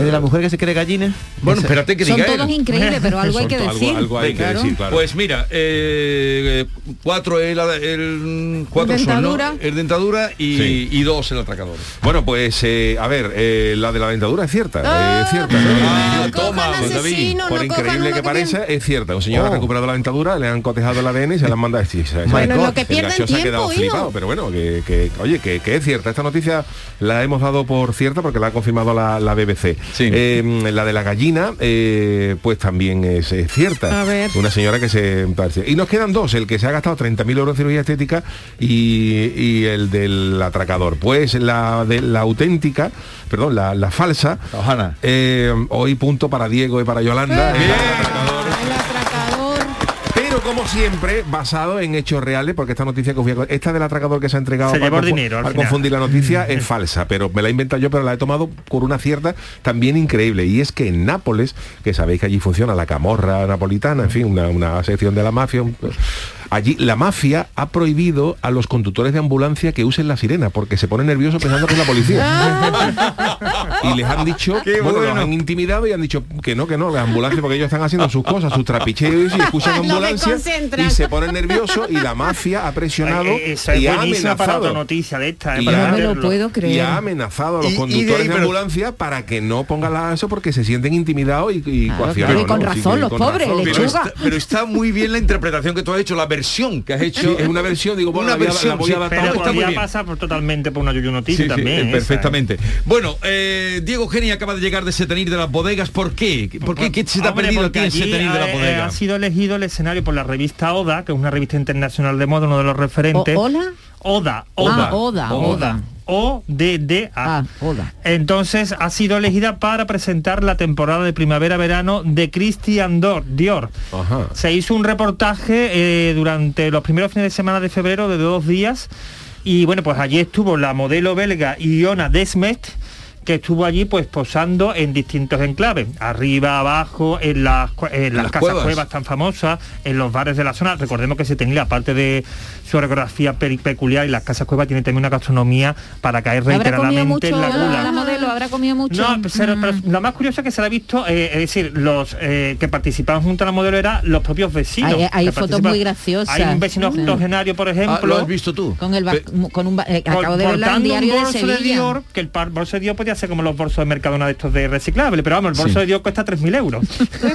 ¿El 0.00 0.06
de 0.06 0.12
la 0.12 0.20
mujer 0.20 0.40
que 0.40 0.50
se 0.50 0.58
cree 0.58 0.74
gallina? 0.74 1.12
Bueno, 1.42 1.60
espérate 1.60 1.96
que 1.96 2.04
Son 2.04 2.16
diga 2.16 2.26
todos 2.26 2.48
él. 2.48 2.54
increíbles, 2.56 2.98
pero 3.02 3.18
algo 3.20 3.38
hay 3.38 3.46
que 3.46 3.56
to- 3.56 3.62
algo- 3.64 3.74
decir. 3.80 3.96
algo 3.96 4.18
hay 4.18 4.34
que 4.34 4.44
decir, 4.46 4.76
claro. 4.76 4.96
Pues 4.96 5.14
mira, 5.14 5.46
eh, 5.50 6.66
cuatro 7.02 7.40
el, 7.40 7.58
el 7.58 8.66
cuatro 8.70 8.98
son, 8.98 9.06
¿no? 9.06 9.12
Dentadura. 9.36 9.54
el 9.60 9.74
dentadura 9.74 10.30
y, 10.38 10.56
Sí. 10.56 10.88
y 10.90 11.02
dos 11.02 11.30
el 11.32 11.38
atracador. 11.38 11.76
Bueno, 12.02 12.24
pues 12.24 12.58
eh, 12.62 12.96
a 13.00 13.06
ver, 13.08 13.32
eh, 13.34 13.74
la 13.76 13.92
de 13.92 13.98
la 13.98 14.08
dentadura 14.08 14.44
es 14.44 14.50
cierta, 14.50 14.82
Ah, 14.84 15.20
eh, 15.20 15.22
es 15.24 15.30
cierta. 15.30 15.54
¿no? 15.60 15.70
Ah, 15.82 16.22
no 16.26 16.30
toma, 16.30 16.72
pues, 16.78 16.90
David, 16.94 17.12
asesino, 17.12 17.48
Por 17.48 17.64
increíble 17.64 18.12
que 18.12 18.22
parezca, 18.22 18.64
es 18.64 18.84
cierta. 18.84 19.14
Un 19.14 19.22
señor 19.22 19.46
ha 19.46 19.50
Oh. 19.50 19.54
recuperado 19.54 19.86
la 19.86 19.92
dentadura, 19.94 20.38
le 20.38 20.48
han 20.48 20.62
cotejado 20.62 21.00
el 21.00 21.06
ADN 21.06 21.34
y 21.34 21.38
se 21.38 21.46
la 21.48 21.54
han 21.54 21.58
mandado. 21.60 21.80
Bueno, 22.26 22.56
lo 22.56 22.74
que 22.74 22.84
pierden 22.84 23.10
gaseoso 23.10 23.36
ha 23.36 23.42
quedado 23.42 23.68
tiempo, 23.68 23.80
flipado, 23.80 24.10
pero 24.12 24.26
bueno, 24.26 24.50
que, 24.50 24.82
que- 24.86 25.10
oye, 25.20 25.38
que, 25.38 25.60
que 25.60 25.76
es 25.76 25.84
cierta. 25.84 26.10
Esta 26.10 26.22
noticia 26.22 26.64
la 27.00 27.22
hemos 27.22 27.40
dado 27.40 27.64
por 27.64 27.94
cierta 27.94 28.22
porque 28.22 28.38
la 28.38 28.48
ha 28.48 28.50
confirmado 28.50 28.92
la, 28.94 29.18
la 29.18 29.34
BBC. 29.34 29.76
Sí. 29.92 30.08
Eh, 30.12 30.70
la 30.72 30.84
de 30.84 30.92
la 30.92 31.02
gallina, 31.02 31.52
eh, 31.58 32.36
pues 32.42 32.58
también 32.58 33.04
es, 33.04 33.32
es 33.32 33.52
cierta. 33.52 34.00
A 34.00 34.04
ver. 34.04 34.30
Una 34.34 34.50
señora 34.50 34.78
que 34.80 34.88
se... 34.88 35.26
Y 35.66 35.74
nos 35.76 35.88
quedan 35.88 36.12
dos, 36.12 36.34
el 36.34 36.46
que 36.46 36.58
se 36.58 36.66
ha 36.66 36.70
gastado 36.70 36.96
30.000 36.96 37.38
euros 37.38 37.54
en 37.54 37.56
cirugía 37.56 37.80
estética 37.80 38.22
y, 38.58 39.32
y 39.36 39.64
el 39.64 39.90
del 39.90 40.40
atracador. 40.42 40.96
Pues 40.96 41.34
la 41.34 41.84
de 41.84 42.00
la 42.00 42.20
auténtica, 42.20 42.90
perdón, 43.28 43.54
la, 43.54 43.74
la 43.74 43.90
falsa, 43.90 44.38
Ojana. 44.52 44.96
eh, 45.02 45.52
hoy 45.70 45.94
punto 45.94 46.28
para 46.28 46.48
Diego 46.48 46.80
y 46.80 46.84
para 46.84 47.02
Yolanda. 47.02 47.56
El 47.56 47.70
atracador. 47.70 48.59
Siempre, 50.70 51.24
basado 51.28 51.80
en 51.80 51.96
hechos 51.96 52.22
reales, 52.22 52.54
porque 52.54 52.72
esta 52.72 52.84
noticia 52.84 53.12
que 53.12 53.18
os 53.18 53.24
voy 53.26 53.44
a 53.48 53.52
esta 53.52 53.72
del 53.72 53.82
atracador 53.82 54.20
que 54.20 54.28
se 54.28 54.36
ha 54.36 54.38
entregado 54.38 54.72
Se 54.72 54.78
para, 54.78 54.98
confu- 54.98 55.04
dinero 55.06 55.38
al 55.38 55.42
para 55.42 55.54
confundir 55.56 55.90
la 55.90 55.98
noticia 55.98 56.44
es 56.46 56.64
falsa, 56.64 57.08
pero 57.08 57.28
me 57.28 57.42
la 57.42 57.48
he 57.48 57.50
inventado 57.50 57.82
yo, 57.82 57.90
pero 57.90 58.04
la 58.04 58.12
he 58.12 58.16
tomado 58.16 58.48
con 58.68 58.84
una 58.84 58.98
cierta 58.98 59.34
también 59.62 59.96
increíble. 59.96 60.46
Y 60.46 60.60
es 60.60 60.70
que 60.70 60.86
en 60.86 61.04
Nápoles, 61.06 61.56
que 61.82 61.92
sabéis 61.92 62.20
que 62.20 62.26
allí 62.26 62.38
funciona 62.38 62.74
la 62.76 62.86
camorra 62.86 63.46
napolitana, 63.48 64.04
en 64.04 64.10
fin, 64.10 64.26
una, 64.26 64.46
una 64.48 64.84
sección 64.84 65.14
de 65.16 65.24
la 65.24 65.32
mafia. 65.32 65.62
un- 65.62 65.76
Allí 66.50 66.74
la 66.78 66.96
mafia 66.96 67.46
ha 67.54 67.68
prohibido 67.68 68.36
a 68.42 68.50
los 68.50 68.66
conductores 68.66 69.12
de 69.12 69.20
ambulancia 69.20 69.72
que 69.72 69.84
usen 69.84 70.08
la 70.08 70.16
sirena 70.16 70.50
porque 70.50 70.76
se 70.76 70.88
ponen 70.88 71.06
nerviosos 71.06 71.40
pensando 71.40 71.66
que 71.68 71.74
es 71.74 71.78
la 71.78 71.84
policía. 71.86 72.72
y 73.84 73.94
les 73.96 74.06
han 74.06 74.24
dicho, 74.24 74.60
Qué 74.64 74.80
bueno, 74.80 74.98
bueno. 74.98 75.14
los 75.14 75.24
han 75.24 75.32
intimidado 75.32 75.86
y 75.86 75.92
han 75.92 76.02
dicho 76.02 76.24
que 76.42 76.54
no, 76.56 76.66
que 76.66 76.76
no, 76.76 76.90
las 76.90 77.04
ambulancias 77.04 77.40
porque 77.40 77.54
ellos 77.56 77.66
están 77.66 77.82
haciendo 77.82 78.08
sus 78.10 78.24
cosas, 78.24 78.52
sus 78.52 78.64
trapicheos 78.64 79.32
y 79.36 79.40
escuchan 79.40 79.76
No 79.76 79.82
me 79.82 79.88
ambulancia 79.90 80.32
concentran. 80.32 80.86
y 80.86 80.90
se 80.90 81.08
ponen 81.08 81.32
nerviosos 81.32 81.88
y 81.88 81.94
la 81.94 82.14
mafia 82.14 82.66
ha 82.66 82.72
presionado 82.72 83.24
Eh, 83.30 83.52
es 83.52 83.68
y 83.78 83.86
ha 83.86 84.00
amenazado 84.02 84.72
noticia 84.74 85.18
de 85.18 85.28
esta. 85.30 85.56
eh, 85.56 85.62
Y 85.62 85.64
para 85.66 85.90
No 85.92 85.96
me 85.98 86.02
lo 86.14 86.20
puedo 86.20 86.48
y 86.48 86.50
creer. 86.50 86.80
ha 86.82 86.96
amenazado 86.96 87.60
a 87.60 87.62
los 87.62 87.66
Y- 87.66 87.68
y 87.68 87.72
de 87.74 87.78
conductores 87.78 88.20
ahí, 88.20 88.22
de, 88.24 88.28
pero- 88.34 88.42
ambulancia 88.42 88.92
para 88.92 89.24
que 89.24 89.40
no 89.40 89.64
pongan 89.64 89.92
la 89.94 90.12
eso 90.12 90.28
porque 90.28 90.52
se 90.52 90.64
sienten 90.64 90.94
intimidados 90.94 91.52
y, 91.52 91.62
y 91.64 91.90
Claro, 92.14 92.40
y 92.40 92.44
con 92.44 92.60
razón, 92.60 93.00
los 93.00 93.10
pobres, 93.12 93.48
Pero 93.64 93.84
está, 93.84 94.12
pero 94.22 94.36
está 94.36 94.64
muy 94.64 94.90
bien 94.90 95.12
la 95.12 95.18
interpretación 95.18 95.74
que 95.74 95.82
tú 95.82 95.92
has 95.92 96.00
hecho, 96.00 96.14
la 96.16 96.26
versión 96.40 96.82
que 96.82 96.94
has 96.94 97.02
hecho. 97.02 97.20
Sí, 97.36 97.42
es 97.42 97.48
una 97.48 97.60
versión, 97.62 97.96
digo, 97.98 98.12
bueno, 98.12 98.26
Una 98.28 98.32
la 98.32 98.36
voy 98.38 98.46
a- 98.46 98.50
versión, 98.50 98.68
la 98.70 98.74
voy 98.76 98.86
sí, 98.88 98.92
a 98.92 98.96
adaptar 98.96 99.20
pero 99.32 99.42
podría 99.44 99.66
bien. 99.68 99.74
pasar 99.80 100.04
por, 100.06 100.16
totalmente 100.16 100.72
por 100.72 100.82
una 100.82 100.92
yuyu 100.92 101.10
noticia 101.12 101.36
Sí, 101.36 101.42
sí, 101.44 101.48
también. 101.48 101.68
eh, 101.78 101.80
esa, 101.80 101.88
¿eh? 101.88 101.92
perfectamente. 101.92 102.58
Bueno, 102.86 103.16
eh, 103.24 103.80
Diego 103.84 104.08
Geni 104.08 104.30
acaba 104.30 104.54
de 104.54 104.60
llegar 104.60 104.84
de 104.84 104.92
Setenir 104.92 105.28
de 105.30 105.36
las 105.36 105.50
bodegas. 105.50 105.90
¿Por 105.90 106.12
qué? 106.14 106.48
¿Por 106.64 106.74
qué? 106.76 106.90
¿Qué 106.90 107.06
se 107.06 107.20
te 107.20 107.26
ha 107.26 107.30
Hombre, 107.30 107.46
perdido 107.46 107.66
en 107.74 107.90
Setenir 107.90 108.32
de 108.32 108.38
las 108.38 108.48
eh, 108.48 108.52
bodegas? 108.52 108.94
Ha 108.94 108.96
sido 108.96 109.16
elegido 109.16 109.56
el 109.56 109.62
escenario 109.64 110.02
por 110.02 110.14
la 110.14 110.22
revista 110.24 110.72
Oda, 110.72 111.04
que 111.04 111.12
es 111.12 111.18
una 111.18 111.30
revista 111.30 111.56
internacional 111.56 112.18
de 112.18 112.26
moda, 112.26 112.46
uno 112.46 112.58
de 112.58 112.64
los 112.64 112.76
referentes. 112.76 113.36
O- 113.36 113.40
¿Hola? 113.42 113.72
Oda, 114.02 114.44
Ah, 114.56 114.62
Oda. 114.62 114.92
Oda, 114.94 115.34
Oda. 115.34 115.80
O 116.12 116.42
D 116.48 116.78
D 116.78 117.10
A. 117.14 117.38
Ah, 117.38 117.44
Oda. 117.60 117.94
Entonces 118.02 118.74
ha 118.78 118.90
sido 118.90 119.16
elegida 119.16 119.58
para 119.60 119.86
presentar 119.86 120.42
la 120.42 120.56
temporada 120.56 121.04
de 121.04 121.12
primavera-verano 121.12 122.02
de 122.04 122.30
Christian 122.30 123.00
Dior. 123.00 123.22
Dior. 123.26 123.70
Ajá. 123.92 124.26
Se 124.32 124.52
hizo 124.52 124.74
un 124.74 124.82
reportaje 124.84 125.70
eh, 126.10 126.14
durante 126.14 126.70
los 126.72 126.82
primeros 126.82 127.12
fines 127.12 127.24
de 127.26 127.30
semana 127.30 127.60
de 127.60 127.68
febrero 127.68 128.08
de 128.08 128.16
dos 128.18 128.46
días 128.46 128.88
y 129.44 129.64
bueno, 129.66 129.82
pues 129.84 129.98
allí 129.98 130.18
estuvo 130.18 130.56
la 130.56 130.74
modelo 130.74 131.14
belga 131.14 131.56
Iona 131.58 132.08
Desmet 132.08 132.72
que 133.24 133.34
estuvo 133.34 133.64
allí 133.64 133.84
pues 133.84 134.06
posando 134.06 134.74
en 134.74 134.92
distintos 134.92 135.40
enclaves, 135.40 135.86
arriba, 135.98 136.58
abajo, 136.58 137.18
en 137.20 137.44
las, 137.44 137.70
cue- 137.72 137.90
en 137.92 138.14
las, 138.14 138.24
las 138.24 138.32
casas 138.32 138.40
cuevas. 138.48 138.64
cuevas. 138.64 138.88
tan 138.88 139.04
famosas, 139.04 139.58
en 139.84 139.98
los 139.98 140.10
bares 140.10 140.36
de 140.36 140.44
la 140.44 140.54
zona. 140.54 140.74
Recordemos 140.76 141.16
que 141.18 141.24
se 141.24 141.36
tenía, 141.36 141.62
aparte 141.62 141.92
de 141.94 142.24
su 142.68 142.76
orografía 142.78 143.34
peculiar, 143.34 144.06
y 144.06 144.08
las 144.10 144.22
casas 144.22 144.46
cuevas 144.46 144.66
tienen 144.68 144.84
también 144.84 145.00
una 145.00 145.10
gastronomía 145.10 145.74
para 146.00 146.22
caer 146.22 146.42
¿Habrá 146.42 146.54
comido 146.56 146.62
reiteradamente 146.62 147.04
mucho 147.06 147.26
en 147.26 147.40
la 147.40 147.48
la, 147.48 147.66
gula. 147.66 147.82
la 147.82 147.92
modelo? 147.92 148.30
¿Habrá 148.30 148.48
comido 148.48 148.74
mucho? 148.76 149.02
No, 149.02 149.20
pero, 149.22 149.56
pero 149.60 149.72
Mm. 149.74 149.90
lo 149.90 150.00
más 150.00 150.12
curioso 150.14 150.40
es 150.40 150.44
que 150.44 150.50
se 150.50 150.60
la 150.60 150.66
ha 150.66 150.70
visto, 150.70 151.06
eh, 151.06 151.30
es 151.34 151.38
decir, 151.40 151.72
los 151.74 152.16
eh, 152.20 152.56
que 152.58 152.68
participaban 152.68 153.22
junto 153.22 153.44
a 153.44 153.46
la 153.46 153.52
modelo 153.52 153.76
eran 153.76 154.00
los 154.04 154.22
propios 154.22 154.52
vecinos. 154.52 154.94
Hay- 155.12 155.30
fotos 155.30 155.62
muy 155.62 155.78
graciosas. 155.78 156.34
Hay 156.34 156.42
un 156.42 156.58
vecino 156.60 156.90
Sí. 156.92 157.00
octogenario, 157.00 157.54
por 157.54 157.68
Ah, 157.68 157.72
ejemplo. 157.72 158.06
¿Lo 158.06 158.16
has 158.18 158.26
visto 158.26 158.52
tú? 158.52 158.74
Con 158.78 158.94
el 158.94 159.04
con 159.52 159.66
un 159.66 159.80
eh, 159.86 160.02
acabo 160.06 160.36
de 160.36 160.46
verla 160.46 160.52
en 160.54 160.60
portando 160.82 160.84
diario 160.88 161.08
un 161.12 161.18
de 161.18 161.24
bolso 161.24 161.38
Sevilla. 161.38 161.58
Dior, 161.74 162.02
que 162.12 162.20
el 162.20 162.30
bolso 162.50 162.76
de 162.76 162.80
Dior 162.80 162.96
podía 162.96 163.09
ser 163.14 163.28
como 163.28 163.42
los 163.42 163.56
bolsos 163.56 163.78
de 163.78 163.84
Mercadona 163.86 164.26
de 164.26 164.32
estos 164.32 164.52
de 164.52 164.68
reciclable, 164.68 165.22
pero 165.22 165.36
vamos, 165.36 165.52
el 165.52 165.56
bolso 165.58 165.74
Sí. 165.74 165.80
de 165.80 165.86
Dior 165.86 166.02
cuesta 166.02 166.24
3.000 166.24 166.56
euros. 166.56 166.84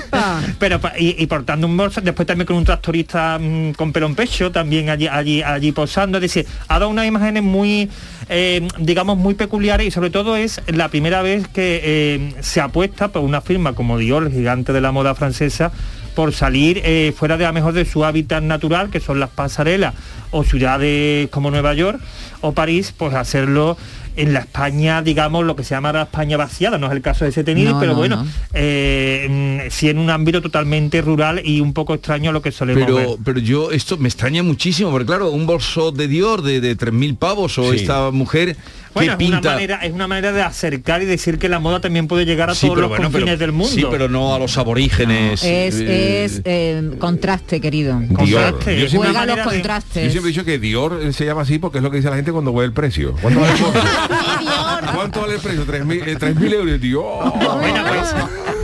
pero 0.60 0.80
y, 1.00 1.22
y 1.22 1.28
portando 1.28 1.68
un 1.68 1.76
bolso, 1.78 2.02
después 2.02 2.28
también 2.28 2.46
con 2.48 2.56
un 2.58 2.66
tractorista 2.66 3.38
mm, 3.40 3.72
con 3.74 3.92
pelo 3.94 4.06
en 4.08 4.16
pecho, 4.16 4.52
también 4.52 4.90
allí, 4.90 5.08
allí, 5.08 5.42
allí 5.42 5.72
posando, 5.72 6.18
es 6.18 6.22
decir, 6.24 6.46
ha 6.68 6.80
dado 6.80 6.90
unas 6.90 7.06
imágenes 7.08 7.44
muy, 7.44 7.90
eh, 8.30 8.68
digamos, 8.80 9.18
muy 9.18 9.34
peculiares 9.36 9.88
y 9.88 9.92
sobre 9.92 10.10
todo 10.10 10.36
es 10.36 10.62
la 10.68 10.90
primera 10.90 11.22
vez 11.22 11.48
que 11.48 11.82
eh, 11.84 12.34
se 12.42 12.62
apuesta 12.62 13.10
por 13.10 13.22
una 13.24 13.42
firma 13.42 13.74
como 13.74 13.98
Dior, 13.98 14.24
el 14.24 14.32
gigante 14.32 14.74
de 14.74 14.82
la 14.82 14.92
moda 14.92 15.16
francesa, 15.16 15.72
por 16.16 16.34
salir 16.34 16.82
eh, 16.86 17.14
fuera 17.18 17.36
de 17.36 17.44
a 17.46 17.50
lo 17.50 17.54
mejor 17.54 17.74
de 17.74 17.84
su 17.84 18.06
hábitat 18.06 18.42
natural, 18.42 18.90
que 18.90 19.02
son 19.02 19.20
las 19.20 19.30
pasarelas 19.30 19.94
o 20.32 20.44
ciudades 20.44 21.30
como 21.30 21.52
Nueva 21.52 21.74
York 21.74 22.00
o 22.42 22.54
París, 22.54 22.94
pues 22.98 23.14
hacerlo 23.16 23.78
en 24.16 24.34
la 24.34 24.40
España, 24.40 25.02
digamos, 25.02 25.46
lo 25.46 25.56
que 25.56 25.64
se 25.64 25.76
llama 25.76 25.92
la 25.94 26.04
España 26.04 26.38
vaciada, 26.38 26.78
no 26.78 26.88
es 26.88 26.94
el 26.94 27.02
caso 27.02 27.26
de 27.26 27.32
Setenil, 27.32 27.70
No, 27.72 27.80
pero 27.80 27.92
no, 27.94 27.98
bueno, 27.98 28.24
no. 28.24 28.30
eh, 28.54 29.28
mm, 29.68 29.72
sí 29.72 29.90
en 29.90 29.98
un 29.98 30.10
ámbito 30.10 30.42
totalmente 30.42 31.02
rural 31.02 31.42
y 31.44 31.62
un 31.62 31.74
poco 31.74 31.94
extraño 31.94 32.30
a 32.30 32.34
lo 32.34 32.42
que 32.42 32.52
solemos 32.52 32.86
ver. 32.88 32.96
Pero, 32.96 33.18
pero 33.24 33.40
yo, 33.40 33.72
esto 33.72 33.98
me 33.98 34.08
extraña 34.08 34.44
muchísimo, 34.44 34.92
porque 34.92 35.06
claro, 35.06 35.30
un 35.32 35.46
bolso 35.46 35.92
de 35.92 36.08
Dior 36.08 36.42
de, 36.42 36.62
de 36.62 36.78
3.000 36.78 37.18
pavos 37.18 37.58
o 37.58 37.72
Sí. 37.72 37.78
esta 37.78 38.12
mujer 38.12 38.56
Bueno, 38.96 39.16
es 39.20 39.28
una, 39.28 39.42
manera, 39.42 39.76
es 39.84 39.94
una 39.94 40.08
manera 40.08 40.32
de 40.32 40.42
acercar 40.42 41.02
y 41.04 41.06
decir 41.06 41.38
que 41.38 41.50
la 41.50 41.60
moda 41.60 41.82
también 41.82 42.08
puede 42.08 42.26
llegar 42.26 42.50
a 42.50 42.56
Sí, 42.56 42.66
todos 42.66 42.80
los 42.80 42.90
bueno, 42.90 43.04
confines 43.04 43.26
pero- 43.36 43.38
del 43.40 43.52
mundo. 43.52 43.72
Sí, 43.76 43.86
pero 43.92 44.10
no 44.10 44.34
a 44.34 44.40
los 44.40 44.58
aborígenes. 44.58 45.44
Es, 45.44 45.76
eh, 45.76 46.24
es 46.26 46.42
eh, 46.46 46.92
contraste, 46.98 47.60
querido. 47.62 48.02
Contraste. 48.16 48.80
Yo 48.80 48.88
siempre, 48.90 49.12
Juega 49.12 49.26
los 49.26 49.36
de- 49.36 49.44
contrastes. 49.44 50.04
yo 50.06 50.12
siempre 50.12 50.30
he 50.30 50.34
dicho 50.34 50.46
que 50.46 50.58
Dior 50.60 51.14
se 51.14 51.26
llama 51.26 51.42
así 51.42 51.60
porque 51.60 51.78
es 51.80 51.84
lo 51.84 51.92
que 51.92 51.98
dice 51.98 52.10
la 52.10 52.16
gente 52.16 52.32
cuando 52.32 52.54
ve 52.54 52.66
el 52.66 52.74
precio. 52.74 53.14
¿Cuánto 53.22 53.42
vale 53.42 53.54
el? 53.54 53.60
¿Cuánto 55.06 55.22
vale 55.22 55.36
el 55.36 55.40
precio? 55.42 55.66
3.000 55.66 56.04
eh, 56.08 56.18
3.000 56.18 56.54
euros, 56.54 56.80
tío. 56.82 57.04
Bueno, 57.04 57.84
pues, 57.88 58.16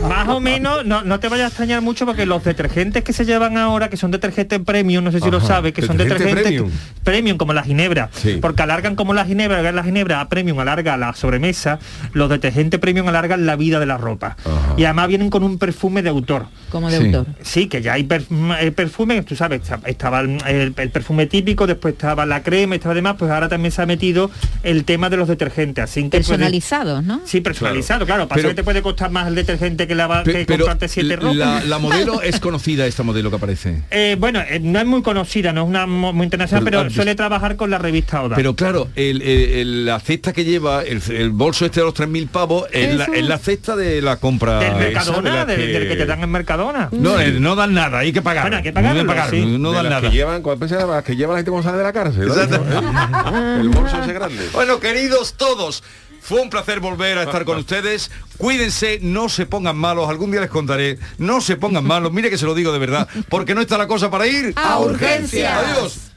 más 0.08 0.28
o 0.28 0.40
menos, 0.40 0.84
no, 0.84 1.02
no 1.04 1.20
te 1.20 1.28
vayas 1.28 1.44
a 1.44 1.48
extrañar 1.48 1.80
mucho 1.80 2.04
porque 2.06 2.26
los 2.26 2.42
detergentes 2.42 3.04
que 3.04 3.12
se 3.12 3.24
llevan 3.24 3.56
ahora, 3.56 3.88
que 3.88 3.96
son 3.96 4.10
detergentes 4.10 4.58
premium, 4.64 5.04
no 5.04 5.12
sé 5.12 5.20
si 5.20 5.30
lo 5.30 5.40
sabes, 5.40 5.72
que 5.72 5.82
son 5.82 5.96
detergente 5.96 6.24
detergentes 6.34 6.52
premium. 6.52 6.70
premium. 7.04 7.36
como 7.36 7.52
la 7.52 7.62
ginebra, 7.62 8.10
Sí. 8.12 8.38
porque 8.42 8.62
alargan 8.62 8.96
como 8.96 9.14
la 9.14 9.24
ginebra, 9.24 9.58
alargan 9.58 9.76
la 9.76 9.84
ginebra 9.84 10.20
a 10.20 10.28
premium, 10.28 10.58
alarga 10.58 10.96
la 10.96 11.14
sobremesa, 11.14 11.78
los 12.12 12.28
detergentes 12.28 12.80
premium 12.80 13.06
alargan 13.08 13.46
la 13.46 13.54
vida 13.56 13.78
de 13.78 13.86
la 13.86 13.96
ropa. 13.96 14.36
Y 14.76 14.84
además 14.84 15.08
vienen 15.08 15.30
con 15.30 15.44
un 15.44 15.58
perfume 15.58 16.02
de 16.02 16.08
autor. 16.08 16.46
Como 16.70 16.90
de 16.90 16.98
Sí. 16.98 17.06
autor. 17.06 17.26
Sí, 17.42 17.66
que 17.68 17.80
ya 17.82 17.92
hay 17.94 18.02
per- 18.04 18.24
el 18.60 18.72
perfume, 18.72 19.22
tú 19.22 19.36
sabes, 19.36 19.62
esta- 19.62 19.80
estaba 19.86 20.20
el, 20.20 20.38
el- 20.46 20.74
el 20.76 20.90
perfume 20.90 21.26
típico, 21.26 21.66
después 21.66 21.94
estaba 21.94 22.26
la 22.26 22.42
crema, 22.42 22.74
estaba 22.74 22.94
demás, 22.94 23.14
pues 23.18 23.30
ahora 23.30 23.48
también 23.48 23.70
se 23.72 23.82
ha 23.82 23.86
metido 23.86 24.30
el 24.64 24.84
tema 24.84 25.08
de 25.10 25.16
los 25.16 25.28
detergentes, 25.28 25.84
así 25.84 26.08
que 26.08 26.16
Personalizados, 26.36 27.04
¿no? 27.04 27.20
Sí, 27.24 27.40
personalizado, 27.40 28.06
claro. 28.06 28.28
Pasa 28.28 28.36
Pero- 28.36 28.48
que 28.50 28.54
te 28.54 28.64
puede 28.64 28.82
costar 28.82 29.10
más 29.10 29.28
el 29.28 29.34
detergente 29.34 29.86
que, 29.86 29.94
Pe- 29.94 30.32
que 30.32 30.44
pero 30.46 30.64
comprarte 30.64 30.88
siete 30.88 31.16
ropas. 31.16 31.36
la, 31.36 31.60
la 31.64 31.78
modelo 31.78 32.20
es 32.22 32.40
conocida, 32.40 32.86
esta 32.86 33.02
modelo 33.02 33.30
que 33.30 33.36
aparece. 33.36 33.82
Eh, 33.90 34.16
bueno, 34.18 34.40
eh, 34.40 34.60
no 34.60 34.78
es 34.78 34.86
muy 34.86 35.02
conocida, 35.02 35.52
no 35.52 35.62
es 35.62 35.68
una 35.68 35.86
muy 35.86 36.24
internacional, 36.24 36.64
Pero, 36.64 36.78
pero, 36.80 36.90
ah, 36.90 36.94
suele 36.94 37.14
trabajar 37.14 37.56
con 37.56 37.70
la 37.70 37.78
revista 37.78 38.22
Oda. 38.22 38.36
Pero 38.36 38.54
claro, 38.56 38.88
el, 38.96 39.22
el- 39.22 39.50
el- 39.52 39.84
la 39.86 40.00
cesta 40.00 40.32
que 40.32 40.44
lleva, 40.44 40.82
el, 40.82 41.02
el 41.10 41.30
bolso 41.30 41.64
este 41.66 41.80
de 41.80 41.86
los 41.86 41.94
3.000 41.94 42.28
pavos, 42.28 42.66
es 42.72 42.94
la, 42.96 43.04
es 43.04 43.24
la 43.26 43.38
cesta 43.38 43.76
de 43.76 44.00
la 44.02 44.16
compra. 44.16 44.58
del 44.58 44.68
esa, 44.72 44.78
Mercadona, 44.78 45.30
de 45.30 45.36
la 45.36 45.44
del, 45.46 45.72
del 45.72 45.88
que 45.88 45.96
te 45.96 46.06
dan 46.06 46.22
en 46.22 46.30
Mercadona. 46.30 46.88
No, 46.92 47.18
eh, 47.20 47.32
no 47.32 47.54
dan 47.54 47.74
nada, 47.74 47.98
hay 48.00 48.12
que 48.12 48.22
pagar. 48.22 48.44
Bueno, 48.44 48.56
hay 48.58 48.62
que 48.62 48.72
no, 48.72 48.78
hay 48.78 48.84
pagarlo, 48.84 49.02
que 49.02 49.08
pagar, 49.08 49.30
sí. 49.30 49.44
no 49.58 49.70
De 49.70 49.76
dan 49.76 49.84
las 49.84 49.90
nada. 49.92 50.10
Que 50.10 50.16
llevan, 50.16 50.42
¿cuál 50.42 50.58
es 50.62 50.70
la 50.70 51.02
que 51.02 51.16
lleva 51.16 51.32
la 51.34 51.38
gente 51.38 51.50
cuando 51.50 51.68
sale 51.68 51.78
de 51.78 51.84
la 51.84 51.92
cárcel? 51.92 52.28
El 53.60 53.68
bolso 53.68 54.00
ese 54.02 54.12
grande. 54.12 54.48
Bueno, 54.52 54.78
queridos 54.80 55.34
todos, 55.34 55.82
fue 56.22 56.40
un 56.40 56.48
placer 56.50 56.80
volver 56.80 57.18
a 57.18 57.24
estar 57.24 57.44
con 57.44 57.58
ustedes. 57.58 58.10
Cuídense, 58.38 59.00
no 59.02 59.28
se 59.28 59.44
pongan 59.46 59.76
malos, 59.76 60.08
algún 60.08 60.30
día 60.30 60.40
les 60.40 60.50
contaré, 60.50 60.98
no 61.18 61.40
se 61.40 61.56
pongan 61.56 61.84
malos, 61.84 62.12
mire 62.12 62.30
que 62.30 62.38
se 62.38 62.46
lo 62.46 62.54
digo 62.54 62.72
de 62.72 62.78
verdad, 62.78 63.08
porque 63.28 63.54
no 63.54 63.60
está 63.60 63.76
la 63.76 63.86
cosa 63.86 64.10
para 64.10 64.26
ir 64.26 64.52
A 64.56 64.78
urgencias. 64.78 65.52
Adiós. 65.52 66.11